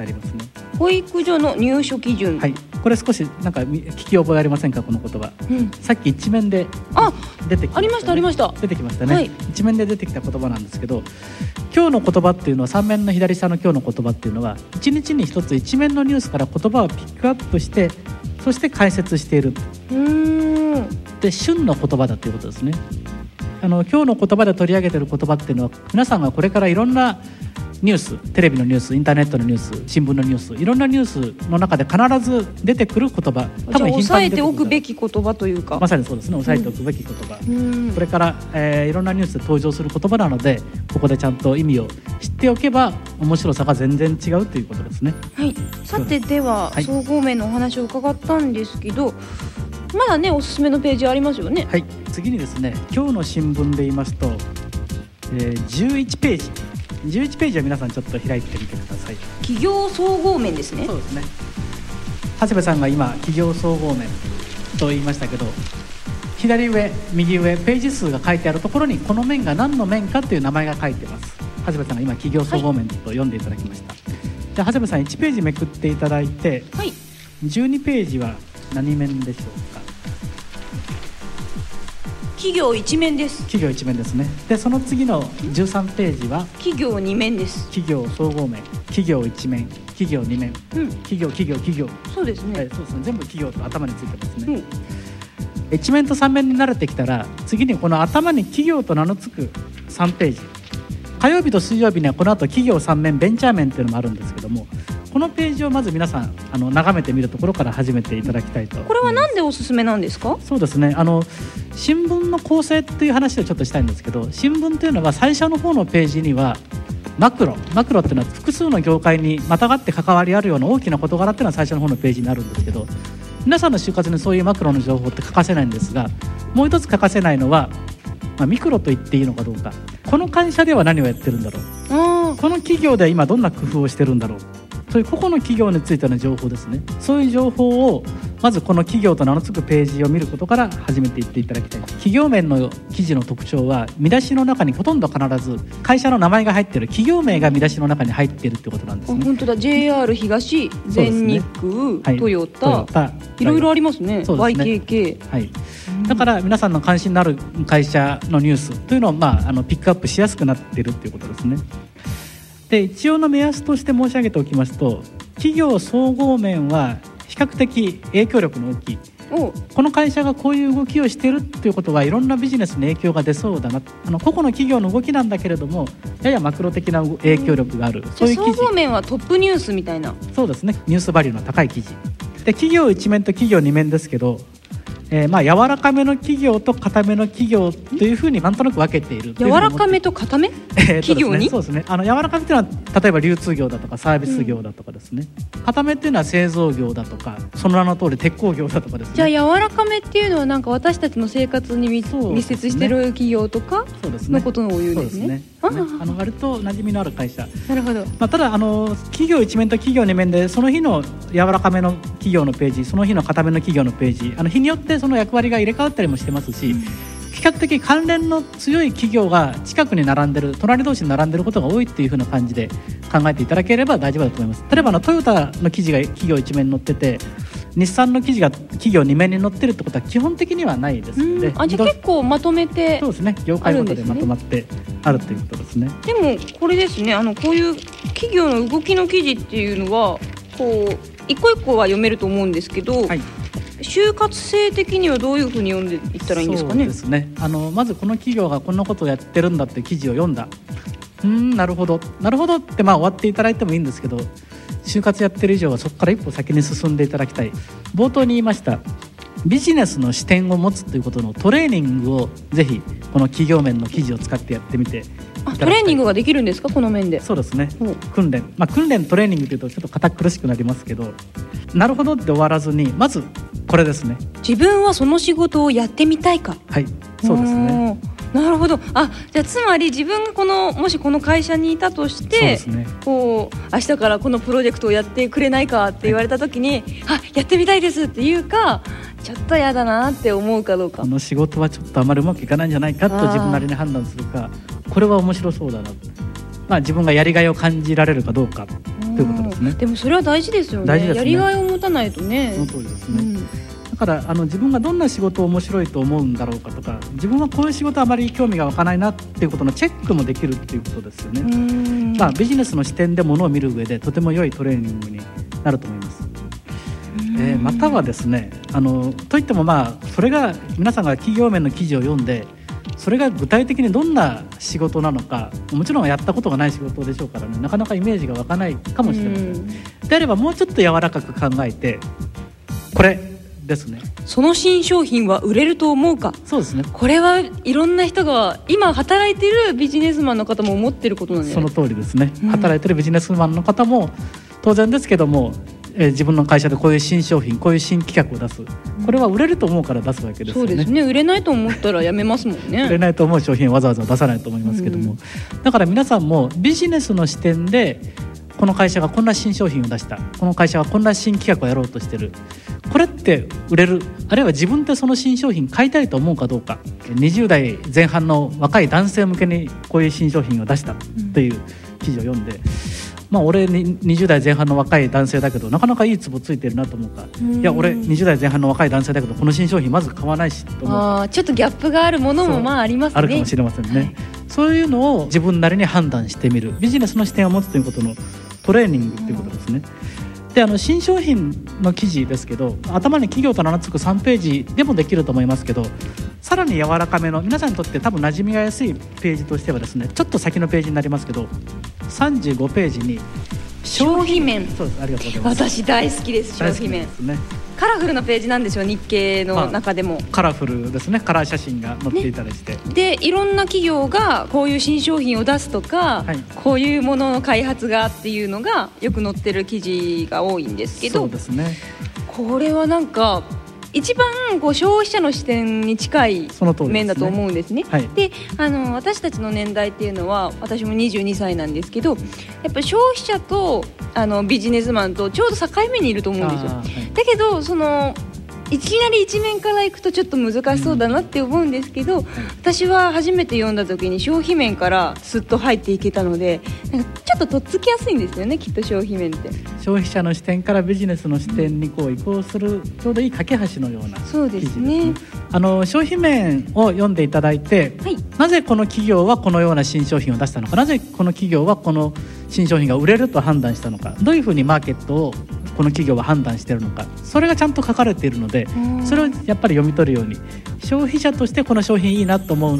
[0.01, 0.45] ありますね。
[0.77, 4.81] 保育所の入所基準、はい、これ少しなんかみ聞き覚えありませんか？
[4.81, 5.29] この言葉。
[5.49, 6.67] うん、さっき一面で。
[6.95, 7.11] あ
[7.49, 8.53] 出てきありましたありました。
[8.61, 9.31] 出てきましたね、はい。
[9.49, 11.03] 一面で出てきた言葉なんですけど
[11.75, 17.89] 今日の言葉っていうのは3面の左下の今日の言葉っていうのは1日に1つ一面のニュースから言葉をピックアップして
[18.43, 19.53] そして解説している。
[19.91, 21.19] うーん。
[21.19, 22.73] で旬の言葉だということですね。
[23.61, 27.19] あの今日の言葉で取り上げている言葉っていうのは皆さんがこれからいろんな
[27.81, 36.37] ニューステレビのニュースインターネットのニュース新聞のニュースいろんなニュースの中で必ず出てくる言葉じゃあ押さえておくべきき言葉というか、まさにそうですね。
[36.37, 37.91] 押さえておくべき言葉、うん。
[37.93, 40.61] これから、えーいろんなニュースで登場する言葉なので
[40.91, 41.87] ここでちゃんと意味を
[42.19, 45.13] 知っておけば面白さが全然違うということですね。
[45.35, 46.83] はい、さてでは、はい。
[46.83, 49.13] 総合面のお話を伺ったんですけど
[49.93, 51.67] まだねおすすめのページありますよね。
[51.69, 51.85] はい。
[52.11, 54.27] 次にですね今日の新聞で言いますと、
[55.33, 56.68] えー11ページ
[57.05, 59.15] 11ページは皆さんちょっと開いてみてください。
[59.41, 60.85] 企業総合面ですね。
[60.85, 61.23] そうですね
[62.39, 64.07] 長谷部さんが今企業総合面
[64.77, 65.45] と言いましたけど
[66.37, 71.37] 左上右上ページ数が書いてあるところにこの面が何の面かという名前が書いてます。
[71.59, 76.93] 長谷部さんが今企業総合面と読んでいただきました、じゃあ長谷部さん1ページめくっていただいてはい。
[77.43, 78.35] 12ページは
[78.73, 79.81] 何面でしょうか？
[82.39, 83.43] 企業一面です。
[83.51, 84.25] 企業1面ですね。
[84.47, 87.65] でその次の13ページは企業二面です。
[87.65, 90.89] 企業総合面企業1面企業2面うん。
[91.03, 92.99] 企業企業企業、そうですね、はい、そうですね。
[93.03, 95.77] 全部企業と頭についてますね、うん。
[95.77, 99.49] 1面と3面に慣れてきたら次にこの頭に企業と名の付く
[99.89, 100.39] 3ページ。
[101.19, 104.65] 火曜日と水曜日にはこの後企業3面ベンチャー面っていうのもあるんですけども
[105.11, 108.77] このページをまず皆さんあの眺めてみるところから始めていただきたいと。
[108.77, 110.37] これはなんでおすすめなんですか？
[110.41, 110.93] そうですね。
[110.95, 111.23] あの
[111.75, 116.57] 新聞の構成っていう話をちょっとしたいんですけど新聞っていうのは最初の方のページには
[117.17, 122.85] マクロマクロっていうのは複数の業界にまたがって関わりあるような大きな事柄っていうのは最初の方のページにあるんですけど
[123.45, 126.07] 皆さんの就活にそういうマクロの情報って欠かせないんですが
[126.53, 127.69] もう一つ欠かせないのは、
[128.37, 129.71] まあ、ミクロと言っていいのかどうか。
[130.05, 131.63] この会社では何をやってるんだろう。
[131.91, 134.39] あこの企業で今どんな工夫をしてるんだろう
[134.89, 136.81] そういう個々の企業についての情報ですね。
[136.99, 138.03] そういう情報を
[138.41, 141.81] まずこの企業と名の付くページを見ることから始めていっていただきたい。
[141.81, 149.19] 企業面の記事の特徴は見出しの中にほとんど必ず会社の名前が入ってる企業名が見出しの中に入っているってことなんですね。
[149.21, 149.57] あ本当だ。
[149.57, 151.67] JR 東全日空、
[152.03, 152.17] はい。
[152.17, 152.83] トヨタ。
[152.85, 153.11] タ。
[153.39, 154.25] いろいろありますね。
[154.25, 154.37] すね。
[154.37, 155.49] YKK はい、
[156.07, 161.57] だから皆さんの関心のある会社のニュースというのを、まあ、あのピックアップしやすくなっているということですね。
[162.69, 165.03] で一応の目安として申し上げておきますと
[165.35, 168.99] 企業総合面は比較的影響力の大きい。
[169.31, 173.79] おこの会社がこういう動きをしているということはいろんなビジネスに影響が出そうだな。
[174.05, 175.87] あの個々の企業の動きなんだけれども
[176.23, 178.57] ややマクロ的な影響力がある、じそういう記事。
[178.57, 180.15] 総合面はトップニュースみたいな。
[180.35, 180.75] そうですね。
[180.87, 181.89] ニュースバリューの高い記事。
[182.43, 184.39] で企業1面と企業2面ですけど、
[185.11, 190.51] えーまあ柔らかめの企業と固めの企業というふうになんとなく分けている柔らかめと固め？
[190.77, 191.49] え企業に？
[191.49, 191.83] そうですね。
[191.87, 195.27] あの柔らかめっていうのは例えば流通業だとかサービス業だとかですね、
[195.65, 199.15] 固めっていうのは製造業だとかその名の通り鉄鋼業だとかですね。
[199.15, 205.41] じゃあ柔らかめっていうのはなんか私たちの生活に密密接してる企業とかのことを言うんですね？
[205.61, 205.89] そうですね。
[205.89, 205.97] あね。
[206.01, 207.47] あの割と馴染みのある会社。
[207.67, 208.05] なるほど。
[208.05, 216.75] まあ、ただあの企業一面と企業二面でその日の柔らかめの企業のページその日の固めの企業のページあの日によってその役割が入れ替わったりもしてますし、
[217.39, 222.67] 比較的関連の強い企業が近くに並んでる隣同士に並んでることが多いっていう風な感じで
[223.11, 224.65] 考えていただければ大丈夫だと思います。
[224.69, 227.17] 例えばあのトヨタの記事が企業一面に載ってて
[227.75, 231.61] 日産の記事が企業二面に載ってるってことは基本的にはないですのでうん。
[231.61, 233.35] あじゃあ結構まとめてそうですね。
[233.45, 234.65] 業界ごとでまとまって
[235.03, 235.89] あるということですね。
[236.05, 237.13] でもこれですね。
[237.13, 237.75] あのこういう
[238.13, 240.19] 企業の動きの記事っていうのは
[240.57, 240.97] こう
[241.29, 243.21] 一個一個は読めると思うんですけど、はい
[243.81, 246.85] 就活生的にはどういうふうに読んでいったらいいんですかね？
[246.85, 247.29] ですね。
[247.39, 250.47] あのまずこの企業がこんなことをやってるんだって記事を読んだ。
[251.23, 251.99] うんなるほど。
[252.21, 254.17] なるほどってまあ終わっていただいてもいいんですけど
[254.85, 257.51] 就活やってる以上はそこから一歩先に進んでいただきたい。
[257.95, 258.79] 冒頭に言いました。
[259.45, 262.81] ビジネスの視点を持つということのトレーニングをぜひ
[263.13, 265.03] この企業面の記事を使ってやってみて
[265.45, 266.69] あトレーニングができるんですか？
[266.69, 267.19] この面で。
[267.21, 267.69] そうですね。
[267.79, 271.13] うん訓練、まあ、訓練トレーニングというとちょっと堅苦しくなりますけど
[271.73, 273.23] なるほどって終わらずにまず
[273.67, 274.17] これですね。
[274.47, 276.57] 自分はその仕事をやってみたいか。
[276.69, 276.85] はい。
[277.23, 277.99] そうですね
[278.33, 278.79] なるほど。
[278.93, 282.87] あじゃあつまり自分がこのもしこの会社にいたとしそうてですね。
[283.03, 288.81] こう明日からこのプロジェクトをやってくれないかって言われた時に、あやってみたいですって言うか
[289.23, 291.01] ちょっとやだなって思うかどうか。
[291.01, 294.49] この仕事はちょっとあまりうまくいかないんじゃないかと自分なりに判断するか
[294.89, 295.89] これは面白そうだな。
[296.67, 299.71] まあ、自分がやりがいを感じられるかどうかということですね。
[299.71, 300.99] でもそれは大事ですよね。
[300.99, 301.15] ね。
[301.15, 302.53] やりがいを持たないとね。
[302.53, 303.33] その通りですね、うん。
[303.33, 303.41] だ
[303.99, 311.41] からあの自分がどんな仕事を面白いと思うんだろうかとか自分はこういう仕事あまり興味が湧かないなっていうことのチェックもできるっていうことですよね。
[311.41, 315.19] うんまあ、ビジネスの視点でものを見る上でとても良いトレーニングに
[315.63, 316.29] なると思います。
[317.37, 322.45] えーまたはですねあのといってもまあそれが皆さんが企業面の記事を読んで
[322.97, 329.67] それが具体的にどんな仕事なのかもちろんやったことがない仕事でしょうからねなかなかイメージが湧かないかもしれません。
[330.07, 331.99] であればもうちょっと柔らかく考えて
[332.93, 333.38] これ
[333.69, 334.01] ですね。
[334.25, 336.33] その新商品は売れると思うか？
[336.43, 336.83] そうですね。
[336.91, 342.49] これはいろんな人が今働いてるビジネスマンの方も思ってることなんじゃその通りですね、うん。
[342.49, 344.09] 働いてるビジネスマンの方も
[344.61, 345.53] 当然ですけども、
[345.95, 348.63] えー自分の会社でこういう新商品こういう新企画を出す。
[349.05, 350.67] これは売れると思うから出すわけですよね。
[350.69, 351.01] そうですね。
[351.01, 352.85] 売れないと思ったらやめますもんね。
[352.85, 355.15] 売れないと思う商品をわざわざ出さないと思いますけども、
[355.63, 358.01] だから皆さんもビジネスの視点で
[358.59, 360.17] この会社がこんな新商品を出した。
[360.37, 362.33] この会社はこんな新企画をやろうとしてる。
[362.91, 364.01] これって売れる？
[364.27, 366.79] あるいは自分ってその新商品買いたいと思うかどうか。
[367.05, 370.93] 20代前半の若い男性向けにこういう新商品を出した。
[371.33, 371.59] という
[371.99, 372.59] 記事を読んで、
[373.29, 377.61] まあ俺に20代前半の若い男性だけどなかなかいいツボついてるなと思うかうん。
[377.61, 381.29] いや俺20代前半の若い男性だけどこの新商品まず買わないしと思う。
[381.29, 383.19] ちょっとギャップがあるものもまあありますね。
[383.19, 384.15] あるかもしれませんね、
[384.49, 386.73] そういうのを自分なりに判断してみる。
[386.79, 388.15] ビジネスの視点を持つということの
[388.63, 389.81] トレーニングっていうことですね、
[390.53, 395.83] であの新商品の記事ですけど頭に企業と名の付く3ページでもできると思いますけど
[396.41, 401.43] さらに柔らかめの皆さんにとって多分馴染みがやすいページとしてはですねちょっと先のページになりますけど
[402.09, 403.19] 35ページに
[403.83, 404.67] 商品面。
[404.67, 405.01] そうです。
[405.01, 405.63] ありがとうございます。
[405.63, 407.05] 私大好きです商品面。
[407.05, 407.37] ですね
[407.79, 411.21] カラフルなページなんですよ日経の中でも、カラフルですね。
[411.21, 416.43] カラー写真が載っていたりして、でいろんな企業がこういう新商品を出すとか、はい。
[416.61, 421.77] こういうものの開発がっていうのがよく載ってる記事が多いんですけそどうですね。
[422.27, 423.43] これはなんか
[423.93, 426.47] 一番こう消費者の視点に近い
[426.87, 427.83] 面だと思うんですね。
[427.89, 432.11] はいであの私たちの年代っていうのは私も22歳なんですけど
[432.63, 436.69] やっぱり消費者とあのビジネスマンとちょうど境目にいると思うんですよ。
[436.69, 438.13] はいだけどその
[438.71, 442.23] いきなり一面からいくとちょっと難しそうだなって思うんですけど、
[442.61, 449.49] 私は初めて読んだ時に消費面からすっと入っていけたのでなんかちょっととっつきやすいんですよねきっと消費面って。
[449.79, 455.13] 消費者の視点からビジネスの視点にこう移行するちょうどいい架け橋のようなそうですね。
[455.51, 458.17] あの消費面を読んでいただいて、はい。
[458.37, 462.13] なぜこの企業はこのような新商品を出したのかなぜこの企業はこの
[462.49, 465.33] 新商品が売れると判断したのかどういうふうにマーケットを
[465.77, 469.05] この企業は判断しているのかそれがちゃんと書かれているのでうん。
[469.05, 470.35] それをやっぱり読み取るように
[470.83, 472.79] 消費者としてこの商品いいなと思う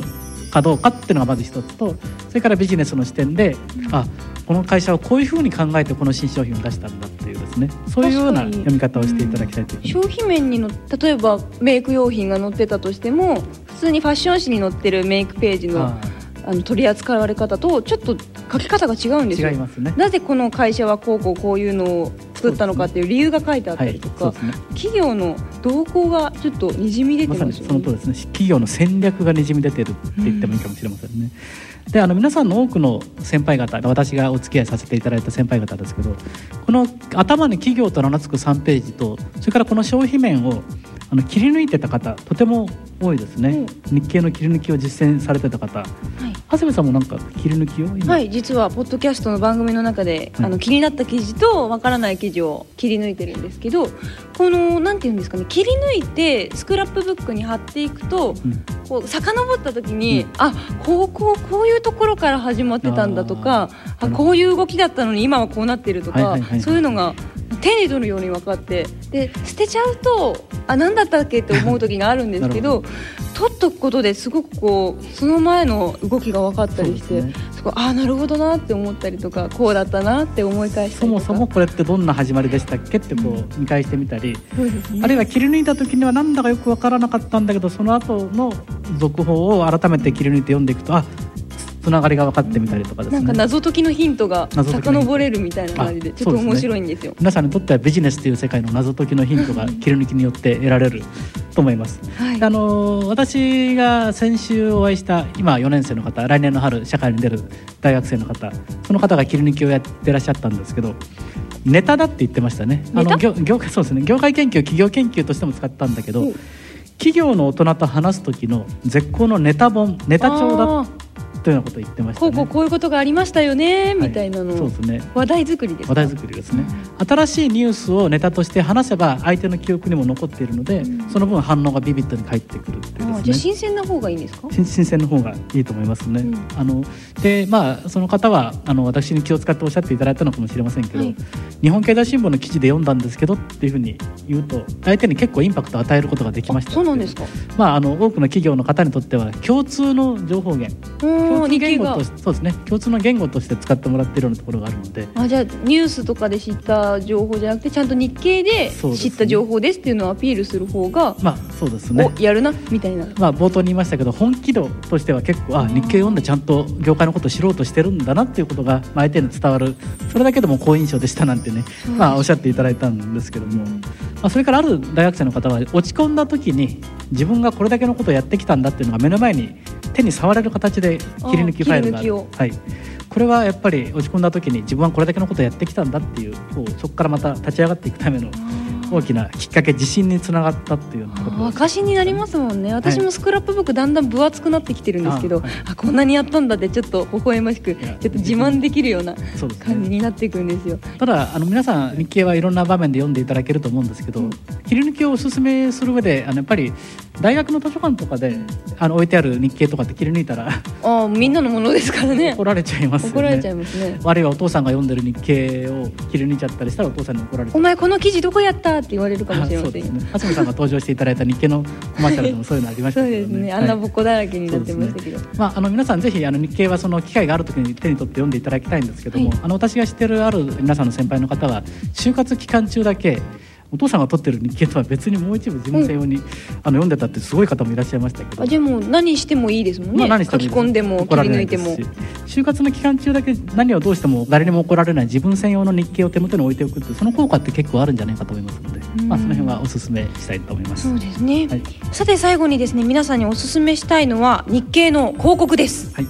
[0.52, 1.96] かどうかっていうのがまず一つと
[2.28, 3.56] それからビジネスの視点で
[3.92, 4.06] あ
[4.46, 9.90] この会社はこういうふうに考えてこの新商品を出したんだっていうですねそういうような読み方をしていただきたいというふうに。
[9.90, 15.96] 消費面にの例えばメイク用品が載ってたとしても普通にファッション誌に載ってるメイクページの
[16.50, 18.18] ああの取り扱われ方とちょっと
[18.52, 19.50] 書き方が違うんですよ。
[19.50, 19.94] 違いますね。
[19.96, 24.52] なぜこの会社はこうこうこういうのを作ったのかっていう理由が書いてあったりとか、そうですね。
[24.74, 27.54] 企業の動向がちょっとにじみ出てますよね。
[27.54, 28.08] その通りです。
[28.08, 31.32] ね企業の戦略がにじみ出てるって言ってもいいかもしれませんね、
[31.92, 36.16] であの皆さんの多くの先輩方私がお付き合いさせていただいた先輩方ですけど
[36.66, 36.86] この
[37.16, 40.62] 頭に企業と名の付く3ページとそれからこの消費面を
[41.12, 42.69] あの切り抜いてた方とても
[43.02, 45.80] 多いですね、日経の切り抜きを実践されてた方。
[45.80, 45.88] はい。
[46.52, 50.45] 長谷部さんもなんか切り抜きを今、はい、実はポッドキャストの番組の中で、はい。
[50.48, 53.88] あの気になった記事とわからない記事を切り抜いてるんですけど
[54.38, 58.65] このなんていうんですかね切り抜いてスクラップブックに貼っていくとうん。
[58.88, 60.30] こう遡った時に、うん。
[60.38, 63.69] あこうこうこういうところから始まってたんだとか
[64.00, 67.13] あこういう動きだったのに今はこうなってるとか、はいはいはいはいそういうのが
[67.62, 68.86] 手に取るように分かって。
[69.12, 72.84] で捨てちゃうとあ何だったっけって思う時があるんですけど
[73.36, 77.34] 取っとくことですごくこうその前の動きが分かったりしてね。
[77.76, 88.54] ああなるほどなって思ったりとかこうだったなって思い返したそもそもこれってどんな始まりでしたっけってこう見返してみたり、そうですねあるいは切り抜いた時にはなんだかよくわからなかったんだけどその後の
[88.98, 91.04] 続報を改めて切り抜いて読んでいくとあ
[91.82, 93.20] つつながりが分かってみたりとかですね。
[93.20, 97.15] なんか謎解きのヒントが遡れるみたいな感じでちょっと面白いんですよ。
[97.20, 101.02] 皆さんにとってはビジネスという世界の謎解きのヒントが切り抜きによって得られる
[101.54, 102.00] と思います。
[102.18, 102.42] はい。
[102.42, 107.42] あの私が先週お会いした今4年生の方来年の春社会に出る
[107.82, 108.52] 大学生の方
[108.86, 110.96] その方が切り抜きをやってらっしゃったんですけど
[111.65, 112.84] ネタだって言ってましたね。
[112.94, 114.02] あの業業界そうですね。
[114.02, 116.36] 業界研究企業研究としても使ったんだけどうん。
[117.00, 120.86] 企業の大人と話す時の絶好のネタ本ネタ帳だ
[121.52, 122.32] ようなことを言ってましたね。
[122.32, 124.10] こうこうこういうことがありましたよねはい。
[124.10, 125.02] みたいなの、そうですね。
[125.14, 125.90] 話題作りですか？
[126.02, 126.64] 話題作りですね。
[127.08, 131.10] 新しいニュースをネタとして話せば相手の記憶にも残っているので、うん。
[131.10, 134.48] その分反応がビビッドに返ってくるっていうあーじゃ新鮮な方がいいんですか？
[134.52, 136.22] 新新鮮の方がいいと思いますね。
[136.22, 136.48] うん。
[136.58, 136.84] あの
[137.22, 141.16] でまあその方はあの私に気を使っておっしゃっていただいたのかもしれませんけど、はい。
[141.62, 147.24] 日本経済新聞の記事で読んだんですけどっていうふうに言うと相手に結構インパクトを与えることができましたあそうなんですか。
[147.58, 150.76] まああの多くの企業の方にとっては共通の情報源
[151.47, 152.54] 言語とそうですね。
[152.65, 155.08] 共通の言語として使ってもらっているようなところがあるので。
[155.15, 162.12] あじゃあニュースとかで知った情報じゃなくてちゃんと日経で知った情報ですっていうのをアピールする方が、まあそうですね。
[162.17, 163.06] おやるなみたいな。
[163.17, 169.75] まあ、冒頭に言いましたけど本気度としては結構あ日経読んでちゃんと業界のことを知ろうとしてるんだなっていうことが、まあ、相手に伝わる
[170.12, 171.63] それだけでも好印象でしたなんてね、
[171.97, 173.80] まあ、おっしゃっていただいたんですけども、ま
[174.23, 179.56] あ、それからある大学生の方は落ち込んだ時に自分がこれだけのことをやってきたんだっていうのが目の前に
[179.93, 182.13] 手に触れる形で切り抜きファイルがある。
[182.13, 182.52] はい、
[183.10, 188.32] これはやっぱり落ち込んだ時に自分はこれだけのことをやってきたんだっていうこうそこからまた立ち上がっていくための
[188.91, 192.73] 大きなきっかけ自信につながったっていうような証になりますもんね。
[192.73, 195.52] 私もスクラップブックだんだん分厚くなってきてるんですけど、あはい。
[195.71, 199.15] あこんなにやったんだってちょっと微笑ましくちょやっと自慢できるような
[199.60, 200.78] 感じになっていくんですよ。
[200.97, 204.21] ただあの皆さん日経はいろんな場面で読んでいただけると思うんですけど、
[204.67, 206.73] 切り抜きをおすすめする上であのやっぱり
[207.21, 208.38] 大学の図書館とかで
[208.78, 210.49] あの置いてある日経とかって切り抜いたら
[210.84, 212.34] ああみんなのものですからね。
[212.38, 213.13] 怒られちゃいますよね。
[213.15, 213.99] 怒られちゃいますね。
[214.04, 217.60] あるいはお父さんが読んでる日経を切り抜いちゃったりしたらお父さんに怒られちゃう。
[217.60, 218.79] お前この記事どこやった？
[218.80, 220.34] って言われるかもしれあませんよそうですね。
[220.34, 223.28] さんが登場していただいた日経のコマーシャルでもそういうのありましたそうけど。
[223.28, 223.82] ねですねあんなはい。
[223.82, 229.39] ぼっこだらけになってましたけど、まあ、あの皆さんぜひあの日経はその機会がある時に手に取って読んでいただきたいんですけども、はい。
[229.44, 231.63] あの私が知ってるある皆さんの先輩の方は
[231.94, 233.22] 就活期間中だけ
[233.72, 236.18] お父さんが取ってる日経とは別にもう一部自分専用に、
[236.64, 238.44] あの読んでたってすごい方もいらっしゃいましたけど。
[238.44, 241.78] あじゃあもう何してもいいですもんね、まあ何して書き込んでも切り抜いても。
[242.26, 249.08] 就活の期間中だけ何をどうしても誰にも怒られない自分専用の日経を手元に置いておくってその効果って結構あるんじゃないかと思いますので、うん。
[249.08, 250.90] まあ、その辺はお勧めしたいと思います。
[250.90, 255.94] そうですね、はい、さて最後にですね皆さんにお勧めしたいのは日経の広告です。
[255.96, 256.08] はい、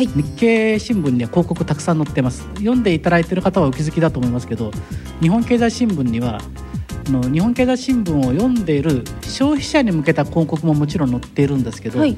[0.00, 4.70] はい日経新聞には広告たくさん載ってます読んでいただいている方はお気づきだと思いますけど
[5.20, 6.40] 日本経済新聞には
[7.06, 12.16] あの日本経済新聞を読んでいる消費者に向けた広告ももちろん載っているんですけど、はい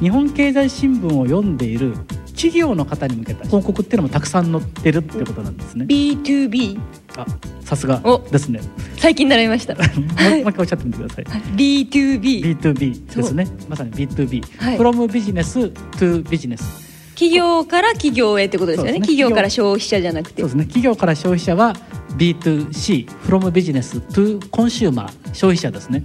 [0.00, 1.92] 日本経済新聞を読んでいる
[2.28, 5.84] 企業の方に向けた広告っていうのもたくさん載ってるってことなんですね。
[5.84, 6.80] B2B
[7.18, 7.26] あ
[7.62, 8.62] さすがおですね。
[8.96, 11.24] 最近習いました もう一回おっしゃってみてください。
[11.54, 13.46] B2B B2B ですね。
[13.68, 16.89] まさに B2B、はい from business to business。
[17.20, 18.92] 企業から企業へってことですよね。
[18.92, 19.00] ね。
[19.00, 20.40] 企業から消費者じゃなくて。
[20.40, 20.64] そうですね。
[20.64, 21.74] 企業から消費者は
[22.16, 26.02] B2C from business to consumer 消費者ですね。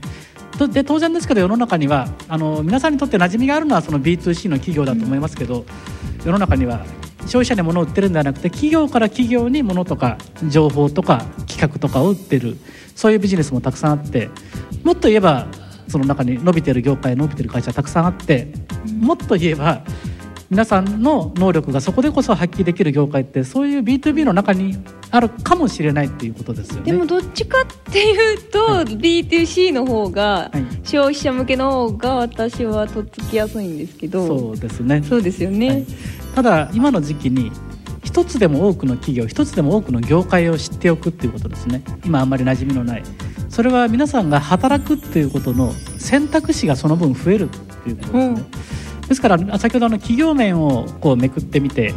[0.58, 5.64] とで当然ですけど世の中にはあの皆さんにとって馴染みがあるのはその B2C の企業だと思いますけど、
[6.26, 6.86] 世の中には
[7.22, 10.18] 消費者に物を売ってるんではなくて企業から企業に物とか
[10.50, 12.58] 情報とか企画とかを売ってる
[12.94, 14.30] そういうビジネスもたくさんあって
[14.84, 15.48] もっと言えば
[15.88, 18.50] その中に伸びてる業界伸びてる会社たくさんあって
[19.00, 19.82] もっと言えば
[20.50, 24.78] 皆さんの能力がそこでこそ発揮できる業界ってそういう B2B の中に
[25.12, 26.92] あるかもしれないっていうことですよね。
[26.92, 30.66] でもどっちかっていうと、B2C の方が、はい。
[30.84, 34.28] 消費者向けの方が私はとっつきやすいんですけど。
[34.28, 35.04] そうですね。
[35.08, 35.86] そうですよね、はい。
[36.36, 37.52] ただ今の時期に
[38.04, 41.82] 一つでも多くの企業一つでも多くの業界を知っておくっていうことですね。
[42.06, 43.04] 今あんまり馴染みのない。
[43.50, 47.52] それは皆さんが働くっていうことの選択肢がその分増えるっ
[47.84, 48.46] ていうことですね、
[49.08, 51.94] ですから先ほどの企業面をこうめくってみて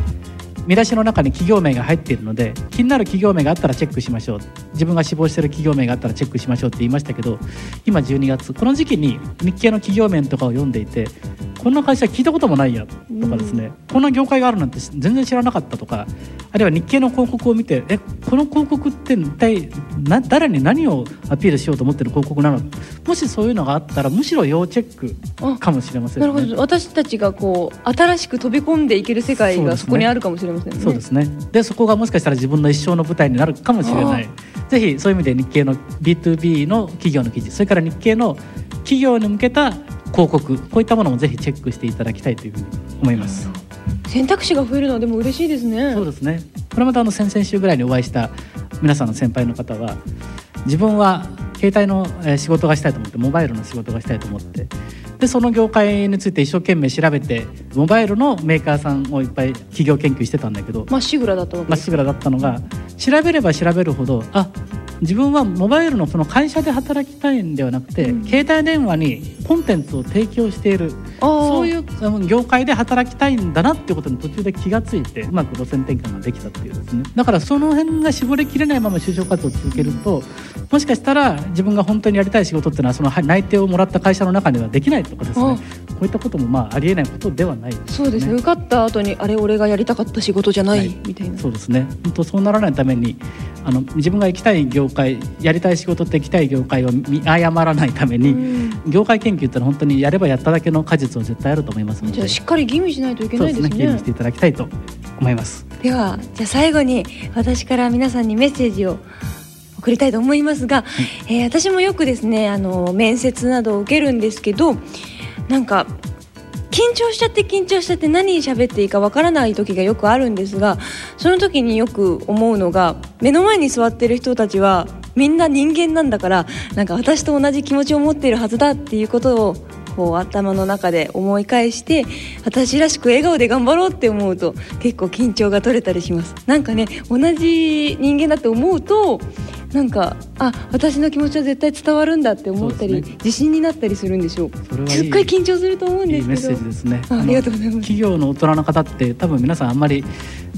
[0.69, 4.41] 見出しの中に企業名が入っているので気になる企業名があったらチェックしましょう。
[4.75, 7.39] 自分が志望している企業名があったらチェックしましょうって言いましたけど
[7.87, 11.09] 今12月この時期に日系の企業名とかを読んでいて
[11.59, 12.95] こんな会社聞いたこともないやと
[13.29, 16.07] かですね、こんな業界があるなんて全然知らなかったとか
[16.53, 22.61] あるいは日系の広告を見てえこの広告って一体な誰に何をアピールしようと思ってる広告なの？
[23.07, 26.29] もしそういうのがあったらむしろ要チェックかもしれませんね。
[26.29, 26.61] なるほど。
[26.61, 30.73] 私たちがこう新しく飛び込んでいける世界がそこにあるかもしれませんね。
[30.81, 31.29] そうですね。
[31.53, 34.29] でそこがもしかしたら自分の一生の舞台になるかもしれない。
[34.69, 38.37] ぜひそういう意味で日系の B2B の企業の記事それから日系の
[38.79, 39.73] 企業に向けた
[40.13, 42.67] 広告こういったものもぜひチェックしていただきたいというふうに
[43.03, 43.49] 思います。
[44.09, 45.93] 選択肢が増えるのはでも嬉しいですね。
[45.95, 46.41] そうですね。
[46.71, 48.31] これまたあの先々週ぐらいにお会いした
[48.83, 49.97] 皆さんの先輩の方は
[50.65, 51.27] 自分は
[51.57, 54.67] 携帯のえー仕事がしたいと思ってモバイルの仕事がしたいと思って
[55.19, 62.61] でその業界について一生懸命調べてモバイルのメーカーさんをいっぱい企業研究してたんだけどまっしぐらだったまっしぐらだったのが
[62.97, 64.49] 調べれば調べるほどあ
[65.01, 68.25] 自分はモバイルのその会社で働きたいんではなくて、うん。
[68.25, 71.85] 携帯電話にコンテンツを提供しているそういう
[72.27, 77.03] 業界で働きたいんだなっていうことに途中で気がついてうまく路線転換ができたっていうですね。
[77.15, 80.23] だからその辺が絞りきれないまま就職活動を続けると
[80.71, 85.59] もしかしたら自分が本当にやりたい仕事っていうのはその内定をもらった会社の中ではできないとかですね。
[85.99, 88.27] こういったこともまあありえないことではない、ね、そうです。
[88.27, 88.85] ね受かった。
[88.85, 91.39] 後にあれ俺がやりたかった仕事じゃない、はい、みたいな。
[91.39, 91.89] そうですね。
[92.05, 93.17] 本当そうならないために
[93.65, 102.17] あの自分が行きたい業界やりたい仕事って行きたい業界を見誤らないために、業界研究ってのは本当にやればやっただけの果実を絶対あると思いますので。
[102.17, 104.69] じゃあしっかり吟味しないといけないですね、ね、吟味していただきたいと
[105.21, 105.67] 思います。
[105.83, 107.05] ではじゃあ最後に
[107.35, 108.99] 私から皆さんにメッセージを
[109.79, 110.85] 送りたいと思いますが、は
[111.29, 114.77] い、えー、私もよくですねあの面接などを受けるんですけど
[115.49, 115.87] なんか
[116.71, 120.79] 緊張しちゃって緊張しちゃって何喋っていいかわからない時がよくあるんですが
[121.17, 124.87] その時によく思うのが目の前に座ってる人たちは
[125.17, 129.57] みんな人間なんだからなんか私と同じ気持ちを持っているはずだっていうことを
[129.99, 132.07] こう頭の中で思い返して
[132.45, 136.37] 私らしく笑顔で頑張ろうって思うと結構緊張が取れたりします。
[136.47, 139.19] なんかね同じ人間だと思うと
[139.73, 144.51] なんかあ私の気持ちは絶対伝わるんだって思ったり、ね、自信になったりするんでしょう。
[144.89, 146.35] すっごい緊張すると思うんですけど。
[146.35, 147.03] いいメッセージですね。
[147.11, 147.79] ありがとうございます。
[147.81, 150.03] 企業の大人の方って多分皆さんあんまり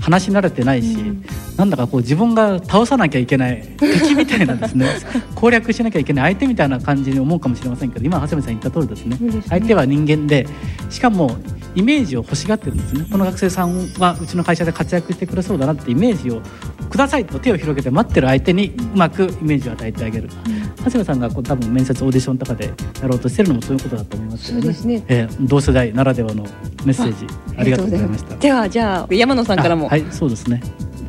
[0.01, 1.25] 話し慣れてないし、うん、
[1.57, 4.87] なんだかこう自分が倒さなきゃいけない敵みたいなですね。
[5.35, 10.47] 攻略しなきゃいけない相手みたいな感じに思うかもしれませんけど今長谷部さん言った通りですね、ね、相手は人間で
[10.89, 11.37] しかも
[11.75, 13.07] イメージを欲しがってるんですね。
[13.11, 16.41] この学生さんはうちの会社で活躍してくれそうだなってイメージを
[16.89, 20.31] くださいと手を広げて待ってる相手にうまくイメージを与えてあげる、うん、
[20.77, 24.61] 長谷部さんがこう多分面接オーディションとかでやろうとしてるのもそういうことだと思いますね。
[24.61, 26.43] そうですね、えー、同世代ならではの
[26.85, 28.37] メッセージありがとうございました。
[28.37, 29.89] ではじゃあ山野さんからも。
[29.89, 30.63] はいそうですね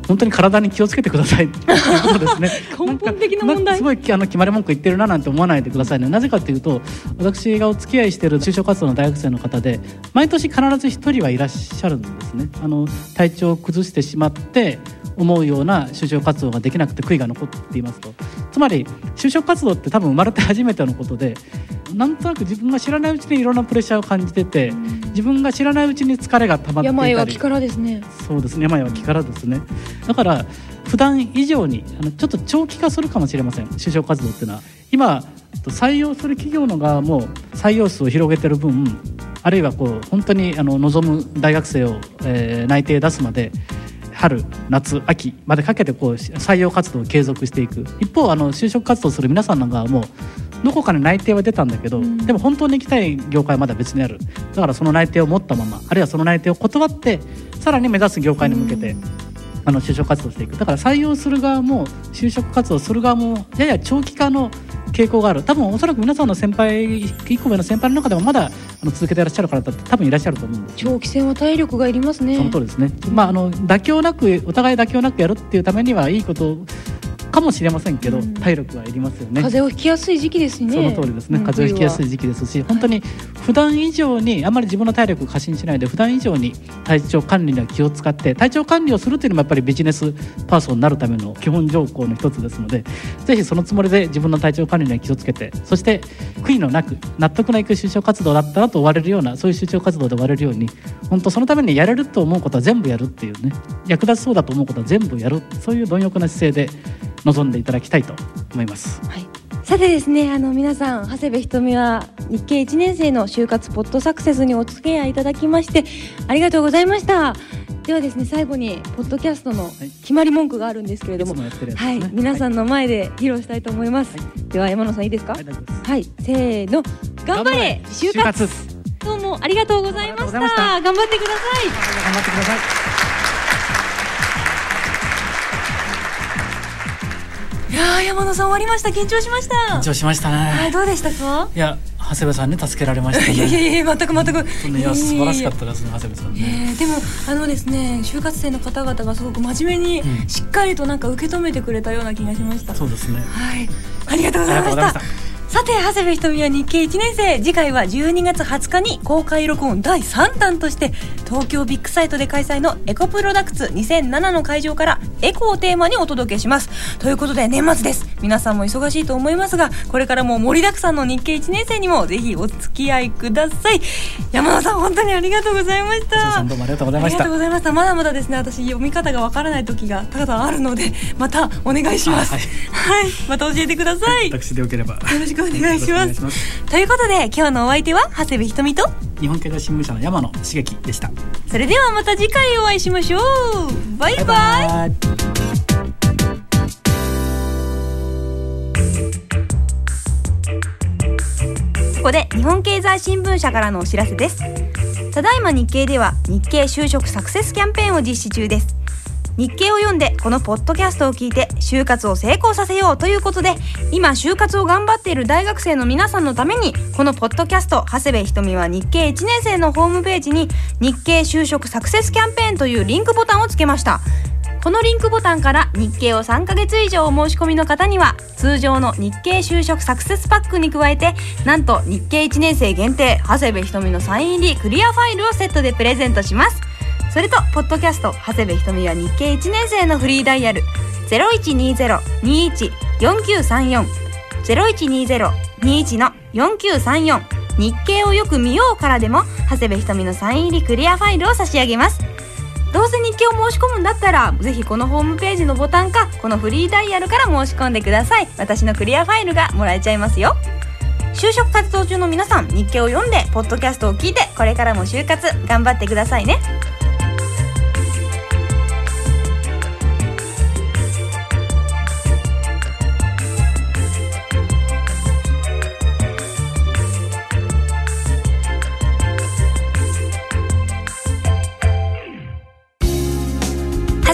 [0.08, 1.48] 本当に体に気をつけてください。
[1.50, 2.50] ということですね。
[2.78, 3.76] 根本的な問題。
[3.76, 6.08] すごいあの決まり文句言ってるななんて思わないでくださいね。
[6.08, 6.80] なぜかというと
[7.18, 9.80] 私がお付き合いしている就職活動の大学生の方で
[10.12, 12.48] 毎年必ず一人はいらっしゃるんですね。
[12.62, 14.78] あの体調を崩してしまって
[15.16, 18.14] 思うような就職活動ができなくて悔いが残っていますと。
[18.50, 18.86] つまり
[19.16, 21.34] 就職活動って多分生まれて初めてのことで
[21.94, 24.72] なんとなく自分が知らないうちにいろんなプレッシャーを感じてて、
[25.10, 27.10] 自分が知らないうちに疲れが溜まっていたり。
[27.10, 28.02] 病は気からですね。
[28.26, 28.64] そうですね。
[28.64, 29.60] 病は気からですね。
[30.06, 30.44] だから
[30.84, 33.66] 普段以上にあのちょっと長期化するかもしれません。
[33.66, 34.60] 就職活動っていうのは。
[34.90, 35.24] 今
[35.68, 37.22] 採用する企業の側も
[37.54, 38.84] 採用数を広げてる分
[39.42, 43.52] あるいはこう本当にあの望む大学生を、えー、内定出すまで
[44.12, 47.84] 春夏秋までかけてこう採用活動を継続していく。
[48.00, 50.04] 一方あの就職活動する皆さんの側も
[50.64, 54.18] どこかに内定は出たんだけど、うん、でも本当に行きたい業界はまだ別にある。
[54.54, 57.20] だからその内定を持ったままあるいはその内定を断って
[57.60, 59.02] さらに目指す業界に向けて、うん、
[59.64, 60.56] あの就職活動していく。
[60.56, 64.50] だから採用する側も就職活動する側もやや長期化の
[64.92, 65.42] 傾向がある。
[65.42, 68.50] 多分おそらく皆さんの先輩一個上の先輩の中でもまだあ
[68.84, 70.76] の続けていらっしゃる方って多分いらっしゃると思うんです。
[70.76, 72.36] 長期戦は体力がいりますね。
[72.36, 76.58] その通りですね、まあ、あの妥協なくお互い妥協なくやるっていうためにはいいこと
[77.32, 79.42] かもしれませんけど、うん、体力はいりますよね。
[79.42, 80.72] 風邪をひきやすい時期ですね。
[80.72, 83.02] その通りですね、風邪をひきやすい時期ですし本当に
[83.44, 86.52] 普段以上にあまり自分の体力を過信しないで普段以上に
[86.84, 90.12] 体調管理には気を使って体調管理をするというのもやっぱりビジネス
[90.46, 92.84] パーソンになるための基本条項の一つですので
[93.24, 96.00] ぜひそのつもりで自分の体調管理には気をつけてそして
[96.42, 100.68] 悔いのなく納得のいく就職活動だったなと終われるようなそういう就職活動で終われるように
[101.08, 103.52] 本当そのためにやれると思うことは全部やるっていうね。
[103.86, 105.42] 役立ちそうだと思うことは全部やる。
[105.60, 106.72] そういう貪欲な姿勢で
[107.24, 108.14] 臨んでいただきたいと
[108.52, 109.00] 思います。
[109.08, 109.26] はい
[109.64, 115.84] さてですねあの皆さん長谷部ひとみは日経1年生の就活ポッドサクセスにお付き合いいただきまして
[116.26, 117.34] ありがとうございました
[117.84, 119.70] ではですね最後にポッドキャストの
[120.00, 126.82] 決まり文句があるんですけれども、はい、ねはい、皆さんの前で披露したいと思います、はい、では山野さんいいですかはい、はい、せーの
[127.24, 128.48] 頑張れ就活
[128.98, 131.66] どうもありがとうございました頑張ってください
[132.04, 132.56] 頑張ってくださ
[132.88, 132.91] い
[137.72, 138.90] いや山野さん終わりました。
[138.90, 139.76] 緊張しました。
[139.76, 140.36] 緊張しましたね。
[140.50, 141.48] はいどうでしたか？
[141.54, 144.78] いや長谷部さんね助けられました、 ね、いやいやいや全く全く。
[144.78, 146.96] いや素晴らしかったですね長谷部さんね、えー、でも
[147.28, 153.20] あのですね就活生の方々がすごく真面目にしっかりとなんか受け止めてくれたような気がしました、そうですね。
[153.20, 153.68] はい。
[154.06, 155.00] ありがとうございました
[155.52, 157.36] さて長谷部ひとみは日経1年生。
[157.36, 160.94] 次回は12月20日に公開録音第3弾として
[161.26, 166.96] 東京ビッグサイトで開催のエコプロダクツ2007の会場からエコをテーマにお届けします。
[166.98, 168.06] ということで年末です。
[168.22, 173.80] 皆さんも忙しいと思いますがこれからも盛りだくさんの日経1年生にもぜひお付き合いください。
[174.32, 176.42] 山田さん本当にありがとうございました。
[176.44, 177.24] どうもありがとうございました。
[177.24, 177.72] ありがとうございました。
[177.72, 178.38] まだまだですね。
[178.38, 182.42] 私読み方がわからない時がただあるのでまたお願いします、はい、
[183.02, 184.94] はい、また教えてください、私でよければ。
[184.94, 186.62] よろしくくお願いします。
[186.66, 188.88] ということで今日のお相手は長谷部ひとみと
[189.20, 191.10] 日本経済新聞社の山野茂樹でした。
[191.48, 193.98] それではまた次回お会いしましょう。
[193.98, 194.92] バイバイバイ。
[201.96, 204.42] ここで日本経済新聞社からのお知らせです。
[205.12, 208.81] ただいま日経では日経就職サクセスキャンペーンを実施中です
[209.36, 213.54] 日経を読んでこのポッドキャストを聞いて就活を成功させようということで
[213.90, 220.48] 今就活を頑張っている大学生の皆さんのためにこのポッドキャスト長谷部ひとみは日経1年生のホームページに
[220.80, 224.00] 日経就職サクセスキャンペーンというリンクボタンをつけました。
[224.62, 231.14] このリンクボタンから日経を3ヶ月以上お申し込みの方には通常の日経就職サクセスパックに加えて
[231.44, 236.71] なんと日経1年生限定長谷部ひとみのサイン入りクリアファイルをセットでプレゼントします。
[237.12, 240.62] それとポッドキャスト長谷部ひとみは日経1年生のフリーダイヤル。
[241.10, 243.84] 0120-21-4934
[244.44, 247.20] 0120-21の4934
[247.58, 252.00] 日経をよく見ようからでも長谷部ひとみのサイン入りクリアファイルを差し上げます。
[252.72, 258.28] どうせ日経を申し込むんだったらぜひこのホームページのボタンかこのフリーダイヤルから申し込んでください。
[258.38, 260.34] 私のクリアファイルがもらえちゃいますよ。
[261.12, 266.38] 就職活動中の皆さん日経を読んでポッドキャストを聞いてこれからも就活頑張ってくださいね。